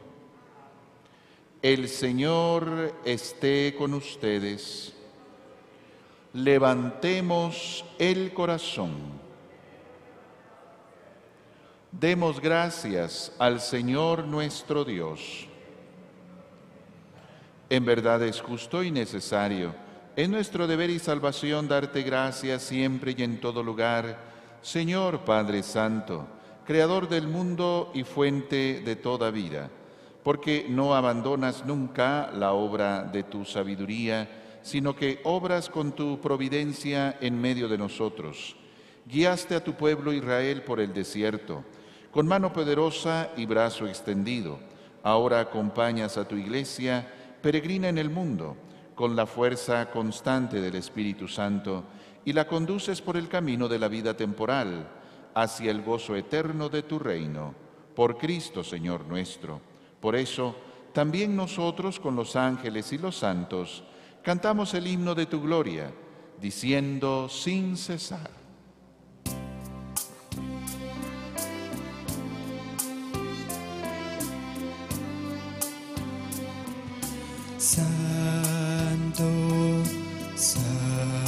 El 1.60 1.88
Señor 1.88 2.94
esté 3.04 3.74
con 3.76 3.94
ustedes. 3.94 4.94
Levantemos 6.32 7.84
el 7.98 8.32
corazón. 8.32 9.18
Demos 11.90 12.40
gracias 12.40 13.32
al 13.38 13.60
Señor 13.60 14.24
nuestro 14.24 14.84
Dios. 14.84 15.48
En 17.70 17.84
verdad 17.84 18.22
es 18.22 18.40
justo 18.40 18.82
y 18.82 18.90
necesario, 18.90 19.74
es 20.16 20.28
nuestro 20.28 20.66
deber 20.66 20.90
y 20.90 20.98
salvación 20.98 21.68
darte 21.68 22.02
gracias 22.02 22.62
siempre 22.62 23.14
y 23.16 23.22
en 23.22 23.40
todo 23.40 23.62
lugar, 23.62 24.18
Señor 24.62 25.20
Padre 25.24 25.62
Santo, 25.62 26.26
Creador 26.66 27.08
del 27.08 27.28
mundo 27.28 27.90
y 27.94 28.04
fuente 28.04 28.82
de 28.84 28.94
toda 28.94 29.30
vida, 29.30 29.70
porque 30.22 30.66
no 30.68 30.94
abandonas 30.94 31.64
nunca 31.64 32.30
la 32.34 32.52
obra 32.52 33.04
de 33.04 33.22
tu 33.22 33.46
sabiduría, 33.46 34.28
sino 34.60 34.94
que 34.94 35.20
obras 35.24 35.70
con 35.70 35.92
tu 35.92 36.20
providencia 36.20 37.16
en 37.22 37.40
medio 37.40 37.68
de 37.68 37.78
nosotros. 37.78 38.54
Guiaste 39.06 39.54
a 39.54 39.64
tu 39.64 39.72
pueblo 39.74 40.12
Israel 40.12 40.62
por 40.62 40.80
el 40.80 40.92
desierto, 40.92 41.64
con 42.10 42.26
mano 42.26 42.52
poderosa 42.52 43.30
y 43.34 43.46
brazo 43.46 43.86
extendido. 43.86 44.58
Ahora 45.02 45.40
acompañas 45.40 46.18
a 46.18 46.28
tu 46.28 46.36
iglesia, 46.36 47.08
peregrina 47.40 47.88
en 47.88 47.96
el 47.96 48.10
mundo, 48.10 48.56
con 48.94 49.16
la 49.16 49.24
fuerza 49.24 49.90
constante 49.90 50.60
del 50.60 50.74
Espíritu 50.74 51.28
Santo, 51.28 51.84
y 52.28 52.34
la 52.34 52.46
conduces 52.46 53.00
por 53.00 53.16
el 53.16 53.26
camino 53.26 53.68
de 53.68 53.78
la 53.78 53.88
vida 53.88 54.14
temporal, 54.14 54.86
hacia 55.32 55.70
el 55.70 55.80
gozo 55.80 56.14
eterno 56.14 56.68
de 56.68 56.82
tu 56.82 56.98
reino, 56.98 57.54
por 57.96 58.18
Cristo 58.18 58.62
Señor 58.62 59.06
nuestro. 59.06 59.62
Por 59.98 60.14
eso, 60.14 60.54
también 60.92 61.34
nosotros 61.34 61.98
con 61.98 62.16
los 62.16 62.36
ángeles 62.36 62.92
y 62.92 62.98
los 62.98 63.16
santos, 63.16 63.82
cantamos 64.22 64.74
el 64.74 64.86
himno 64.86 65.14
de 65.14 65.24
tu 65.24 65.40
gloria, 65.40 65.90
diciendo 66.38 67.30
sin 67.30 67.78
cesar. 67.78 68.30
Santo, 77.56 79.24
santo, 80.36 81.27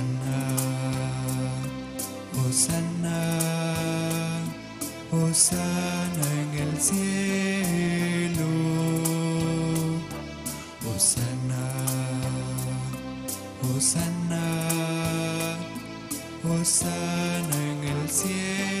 Osana 5.31 6.27
en 6.41 6.51
el 6.59 6.77
cielo, 6.77 8.49
Osana, 10.93 11.63
Osana, 13.73 14.45
Osana 16.43 17.55
en 17.55 17.83
el 17.87 18.09
cielo. 18.09 18.80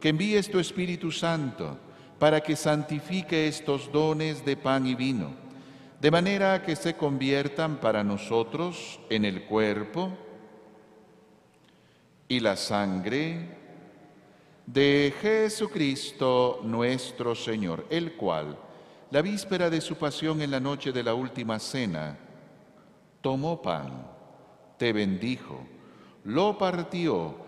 que 0.00 0.10
envíes 0.10 0.50
tu 0.50 0.58
Espíritu 0.58 1.10
Santo 1.10 1.78
para 2.18 2.40
que 2.40 2.56
santifique 2.56 3.46
estos 3.48 3.90
dones 3.92 4.44
de 4.44 4.56
pan 4.56 4.86
y 4.86 4.94
vino, 4.94 5.30
de 6.00 6.10
manera 6.10 6.62
que 6.62 6.76
se 6.76 6.94
conviertan 6.94 7.78
para 7.78 8.04
nosotros 8.04 9.00
en 9.10 9.24
el 9.24 9.44
cuerpo 9.44 10.16
y 12.28 12.40
la 12.40 12.56
sangre 12.56 13.56
de 14.66 15.14
Jesucristo 15.20 16.60
nuestro 16.62 17.34
Señor, 17.34 17.86
el 17.88 18.12
cual, 18.14 18.58
la 19.10 19.22
víspera 19.22 19.70
de 19.70 19.80
su 19.80 19.96
pasión 19.96 20.42
en 20.42 20.50
la 20.50 20.60
noche 20.60 20.92
de 20.92 21.02
la 21.02 21.14
última 21.14 21.58
cena, 21.58 22.18
tomó 23.22 23.62
pan, 23.62 24.06
te 24.76 24.92
bendijo, 24.92 25.66
lo 26.24 26.58
partió 26.58 27.47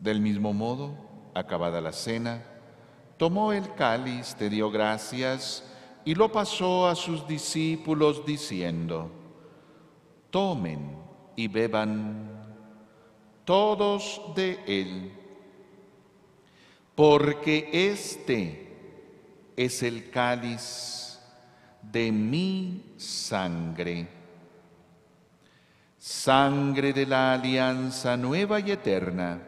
Del 0.00 0.20
mismo 0.20 0.52
modo, 0.52 0.94
acabada 1.34 1.80
la 1.80 1.92
cena, 1.92 2.44
tomó 3.16 3.52
el 3.52 3.74
cáliz, 3.74 4.36
te 4.36 4.48
dio 4.48 4.70
gracias 4.70 5.64
y 6.04 6.14
lo 6.14 6.30
pasó 6.30 6.86
a 6.86 6.94
sus 6.94 7.26
discípulos 7.26 8.24
diciendo, 8.24 9.10
tomen 10.30 10.96
y 11.34 11.48
beban 11.48 12.30
todos 13.44 14.22
de 14.36 14.60
él, 14.66 15.12
porque 16.94 17.68
este 17.72 19.52
es 19.56 19.82
el 19.82 20.10
cáliz 20.10 21.18
de 21.82 22.12
mi 22.12 22.94
sangre, 22.96 24.06
sangre 25.96 26.92
de 26.92 27.04
la 27.04 27.34
alianza 27.34 28.16
nueva 28.16 28.60
y 28.60 28.70
eterna, 28.70 29.47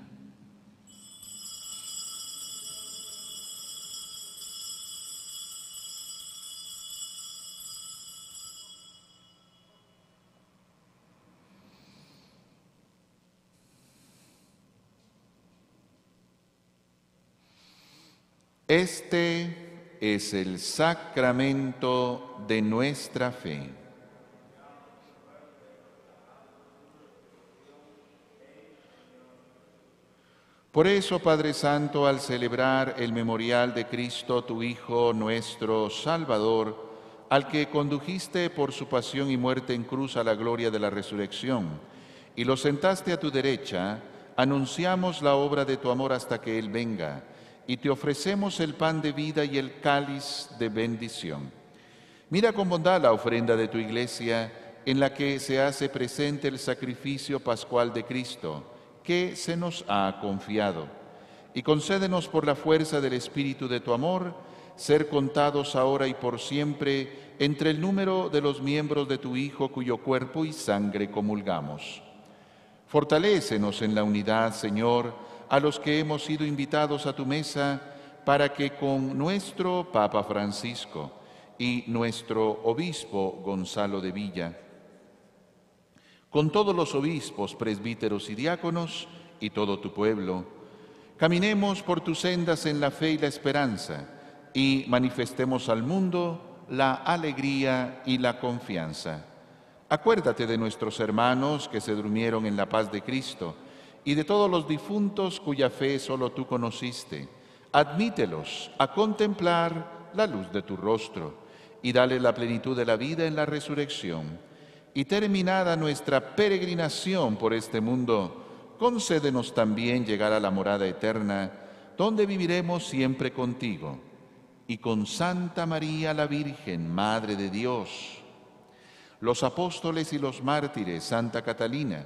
Este 18.71 19.97
es 19.99 20.33
el 20.33 20.57
sacramento 20.57 22.37
de 22.47 22.61
nuestra 22.61 23.29
fe. 23.29 23.69
Por 30.71 30.87
eso, 30.87 31.19
Padre 31.19 31.53
Santo, 31.53 32.07
al 32.07 32.21
celebrar 32.21 32.95
el 32.97 33.11
memorial 33.11 33.73
de 33.73 33.87
Cristo, 33.87 34.45
tu 34.45 34.63
Hijo, 34.63 35.11
nuestro 35.11 35.89
Salvador, 35.89 36.93
al 37.29 37.49
que 37.49 37.67
condujiste 37.67 38.49
por 38.49 38.71
su 38.71 38.87
pasión 38.87 39.29
y 39.29 39.35
muerte 39.35 39.73
en 39.73 39.83
cruz 39.83 40.15
a 40.15 40.23
la 40.23 40.35
gloria 40.35 40.71
de 40.71 40.79
la 40.79 40.89
resurrección, 40.89 41.67
y 42.37 42.45
lo 42.45 42.55
sentaste 42.55 43.11
a 43.11 43.19
tu 43.19 43.31
derecha, 43.31 43.99
anunciamos 44.37 45.21
la 45.21 45.35
obra 45.35 45.65
de 45.65 45.75
tu 45.75 45.91
amor 45.91 46.13
hasta 46.13 46.39
que 46.39 46.57
Él 46.57 46.69
venga 46.69 47.25
y 47.67 47.77
te 47.77 47.89
ofrecemos 47.89 48.59
el 48.59 48.73
pan 48.73 49.01
de 49.01 49.11
vida 49.11 49.45
y 49.45 49.57
el 49.57 49.79
cáliz 49.79 50.49
de 50.59 50.69
bendición. 50.69 51.51
Mira 52.29 52.53
con 52.53 52.69
bondad 52.69 53.01
la 53.01 53.11
ofrenda 53.11 53.55
de 53.55 53.67
tu 53.67 53.77
iglesia 53.77 54.51
en 54.85 54.99
la 54.99 55.13
que 55.13 55.39
se 55.39 55.61
hace 55.61 55.89
presente 55.89 56.47
el 56.47 56.59
sacrificio 56.59 57.39
pascual 57.39 57.93
de 57.93 58.03
Cristo 58.03 58.63
que 59.03 59.35
se 59.35 59.57
nos 59.57 59.83
ha 59.87 60.19
confiado. 60.21 60.87
Y 61.53 61.63
concédenos 61.63 62.27
por 62.27 62.45
la 62.45 62.55
fuerza 62.55 63.01
del 63.01 63.13
Espíritu 63.13 63.67
de 63.67 63.79
tu 63.79 63.93
amor 63.93 64.33
ser 64.75 65.09
contados 65.09 65.75
ahora 65.75 66.07
y 66.07 66.13
por 66.13 66.39
siempre 66.39 67.33
entre 67.39 67.71
el 67.71 67.81
número 67.81 68.29
de 68.29 68.41
los 68.41 68.61
miembros 68.61 69.07
de 69.07 69.17
tu 69.17 69.35
Hijo 69.35 69.69
cuyo 69.69 69.97
cuerpo 69.97 70.45
y 70.45 70.53
sangre 70.53 71.11
comulgamos. 71.11 72.01
Fortalécenos 72.87 73.81
en 73.81 73.95
la 73.95 74.03
unidad, 74.03 74.53
Señor, 74.53 75.13
a 75.51 75.59
los 75.59 75.81
que 75.81 75.99
hemos 75.99 76.23
sido 76.23 76.45
invitados 76.45 77.05
a 77.05 77.13
tu 77.13 77.25
mesa 77.25 77.81
para 78.23 78.53
que 78.53 78.69
con 78.71 79.17
nuestro 79.17 79.91
Papa 79.91 80.23
Francisco 80.23 81.11
y 81.59 81.83
nuestro 81.87 82.61
obispo 82.63 83.41
Gonzalo 83.43 83.99
de 83.99 84.13
Villa, 84.13 84.57
con 86.29 86.53
todos 86.53 86.73
los 86.73 86.95
obispos, 86.95 87.53
presbíteros 87.53 88.29
y 88.29 88.35
diáconos 88.35 89.09
y 89.41 89.49
todo 89.49 89.79
tu 89.79 89.93
pueblo, 89.93 90.45
caminemos 91.17 91.83
por 91.83 91.99
tus 91.99 92.21
sendas 92.21 92.65
en 92.65 92.79
la 92.79 92.89
fe 92.89 93.11
y 93.11 93.17
la 93.17 93.27
esperanza 93.27 94.07
y 94.53 94.85
manifestemos 94.87 95.67
al 95.67 95.83
mundo 95.83 96.63
la 96.69 96.93
alegría 96.93 98.03
y 98.05 98.19
la 98.19 98.39
confianza. 98.39 99.25
Acuérdate 99.89 100.47
de 100.47 100.57
nuestros 100.57 101.01
hermanos 101.01 101.67
que 101.67 101.81
se 101.81 101.93
durmieron 101.93 102.45
en 102.45 102.55
la 102.55 102.69
paz 102.69 102.89
de 102.89 103.01
Cristo 103.01 103.53
y 104.03 104.15
de 104.15 104.23
todos 104.23 104.49
los 104.49 104.67
difuntos 104.67 105.39
cuya 105.39 105.69
fe 105.69 105.99
solo 105.99 106.31
tú 106.31 106.47
conociste. 106.47 107.27
Admítelos 107.71 108.71
a 108.77 108.91
contemplar 108.91 110.09
la 110.13 110.27
luz 110.27 110.51
de 110.51 110.61
tu 110.61 110.75
rostro 110.75 111.41
y 111.81 111.91
dale 111.91 112.19
la 112.19 112.33
plenitud 112.33 112.75
de 112.75 112.85
la 112.85 112.97
vida 112.97 113.25
en 113.25 113.35
la 113.35 113.45
resurrección. 113.45 114.39
Y 114.93 115.05
terminada 115.05 115.75
nuestra 115.75 116.35
peregrinación 116.35 117.37
por 117.37 117.53
este 117.53 117.79
mundo, 117.79 118.75
concédenos 118.77 119.53
también 119.53 120.05
llegar 120.05 120.33
a 120.33 120.39
la 120.39 120.51
morada 120.51 120.85
eterna, 120.85 121.51
donde 121.97 122.25
viviremos 122.25 122.85
siempre 122.85 123.31
contigo. 123.31 123.99
Y 124.67 124.77
con 124.77 125.05
Santa 125.05 125.65
María 125.65 126.13
la 126.13 126.27
Virgen, 126.27 126.93
Madre 126.93 127.35
de 127.35 127.49
Dios, 127.49 128.21
los 129.21 129.43
apóstoles 129.43 130.11
y 130.13 130.19
los 130.19 130.43
mártires, 130.43 131.03
Santa 131.03 131.41
Catalina, 131.41 132.05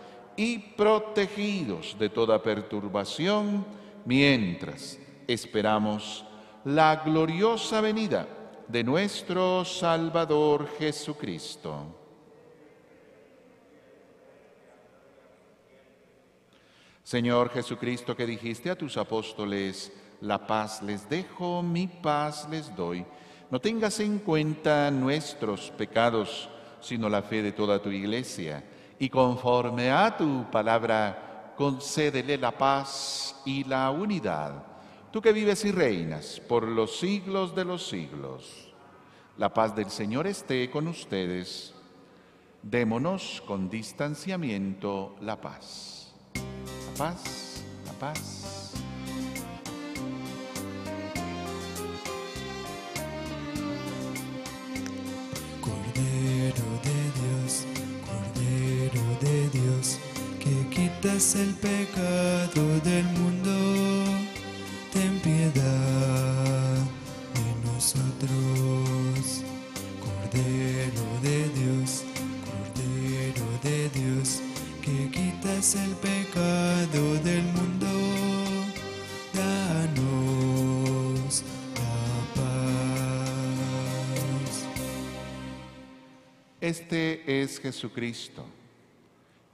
y 0.35 0.57
protegidos 0.57 1.97
de 1.99 2.09
toda 2.09 2.41
perturbación 2.41 3.65
mientras 4.05 4.99
esperamos 5.27 6.25
la 6.65 6.97
gloriosa 6.97 7.81
venida 7.81 8.27
de 8.67 8.83
nuestro 8.83 9.65
Salvador 9.65 10.69
Jesucristo. 10.77 11.97
Señor 17.03 17.49
Jesucristo, 17.49 18.15
que 18.15 18.25
dijiste 18.25 18.69
a 18.69 18.77
tus 18.77 18.95
apóstoles, 18.95 19.91
la 20.21 20.47
paz 20.47 20.81
les 20.81 21.09
dejo, 21.09 21.61
mi 21.61 21.87
paz 21.87 22.47
les 22.49 22.73
doy. 22.73 23.05
No 23.49 23.59
tengas 23.59 23.99
en 23.99 24.19
cuenta 24.19 24.89
nuestros 24.91 25.71
pecados, 25.71 26.47
sino 26.79 27.09
la 27.09 27.21
fe 27.21 27.41
de 27.41 27.51
toda 27.51 27.81
tu 27.81 27.89
iglesia 27.89 28.63
y 29.01 29.09
conforme 29.09 29.89
a 29.89 30.15
tu 30.15 30.45
palabra, 30.51 31.55
concédele 31.57 32.37
la 32.37 32.55
paz 32.55 33.35
y 33.45 33.63
la 33.63 33.89
unidad. 33.89 34.63
Tú 35.11 35.19
que 35.19 35.33
vives 35.33 35.65
y 35.65 35.71
reinas 35.71 36.39
por 36.47 36.67
los 36.67 36.99
siglos 36.99 37.55
de 37.55 37.65
los 37.65 37.87
siglos. 37.87 38.71
La 39.39 39.51
paz 39.51 39.75
del 39.75 39.89
Señor 39.89 40.27
esté 40.27 40.69
con 40.69 40.87
ustedes. 40.87 41.73
Démonos 42.61 43.41
con 43.47 43.71
distanciamiento 43.71 45.15
la 45.19 45.41
paz. 45.41 46.13
La 46.35 46.97
paz, 46.99 47.63
la 47.87 47.93
paz. 47.93 48.73
Cordero 55.59 56.65
de 56.83 57.01
Dios, 57.19 57.80
Cordero 58.91 59.17
de 59.21 59.49
Dios, 59.49 59.99
que 60.37 60.67
quitas 60.69 61.35
el 61.35 61.53
pecado 61.53 62.79
del 62.83 63.05
mundo, 63.05 63.51
ten 64.91 65.17
piedad 65.21 66.75
de 67.33 67.55
nosotros. 67.63 69.45
Cordero 70.01 71.21
de 71.21 71.47
Dios, 71.57 72.03
Cordero 72.43 73.45
de 73.63 73.89
Dios, 73.97 74.41
que 74.81 75.09
quitas 75.09 75.75
el 75.75 75.95
pecado 75.95 77.15
del 77.23 77.43
mundo, 77.43 77.87
danos 79.33 81.43
la 81.75 82.25
paz. 82.35 84.65
Este 86.59 87.41
es 87.41 87.57
Jesucristo. 87.57 88.60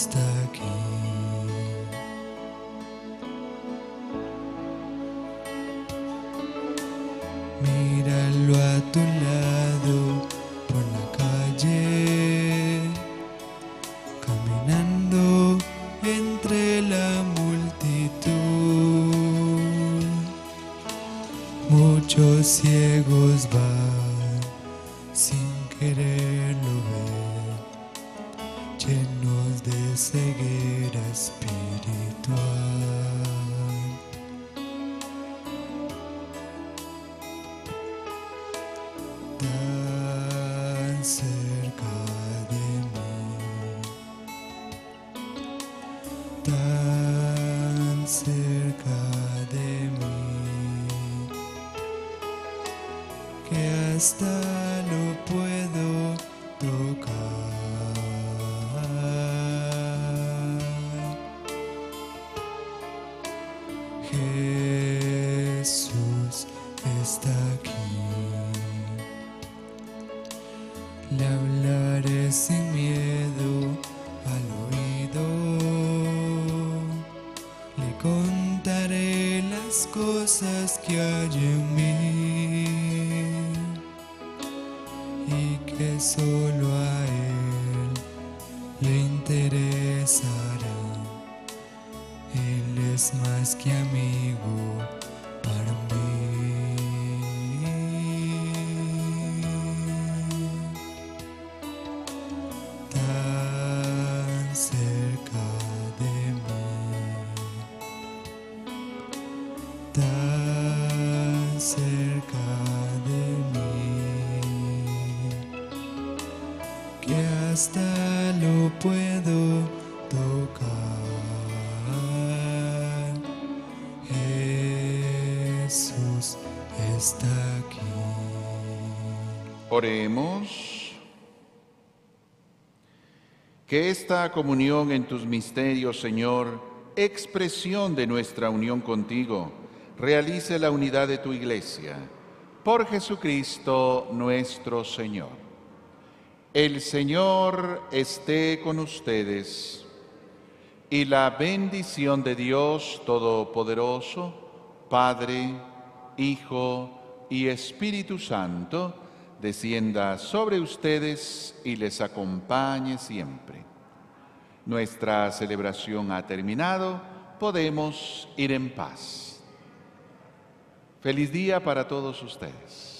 stuck. 0.00 0.49
eres 93.00 93.14
más 93.14 93.56
que 93.56 93.72
amigo 93.72 94.78
para 95.42 95.72
mí. 95.88 96.09
Que 133.70 133.88
esta 133.88 134.32
comunión 134.32 134.90
en 134.90 135.04
tus 135.04 135.24
misterios, 135.24 136.00
Señor, 136.00 136.60
expresión 136.96 137.94
de 137.94 138.04
nuestra 138.04 138.50
unión 138.50 138.80
contigo, 138.80 139.52
realice 139.96 140.58
la 140.58 140.72
unidad 140.72 141.06
de 141.06 141.18
tu 141.18 141.32
iglesia. 141.32 141.96
Por 142.64 142.84
Jesucristo 142.88 144.08
nuestro 144.10 144.82
Señor. 144.82 145.28
El 146.52 146.80
Señor 146.80 147.82
esté 147.92 148.60
con 148.60 148.80
ustedes 148.80 149.86
y 150.90 151.04
la 151.04 151.30
bendición 151.30 152.24
de 152.24 152.34
Dios 152.34 153.00
Todopoderoso, 153.06 154.34
Padre, 154.90 155.54
Hijo 156.16 156.90
y 157.30 157.46
Espíritu 157.46 158.18
Santo, 158.18 158.96
descienda 159.40 160.18
sobre 160.18 160.60
ustedes 160.60 161.54
y 161.64 161.76
les 161.76 162.00
acompañe 162.00 162.98
siempre. 162.98 163.59
Nuestra 164.70 165.32
celebración 165.32 166.12
ha 166.12 166.24
terminado, 166.24 167.02
podemos 167.40 168.28
ir 168.36 168.52
en 168.52 168.70
paz. 168.70 169.42
Feliz 171.00 171.32
día 171.32 171.58
para 171.58 171.88
todos 171.88 172.22
ustedes. 172.22 172.99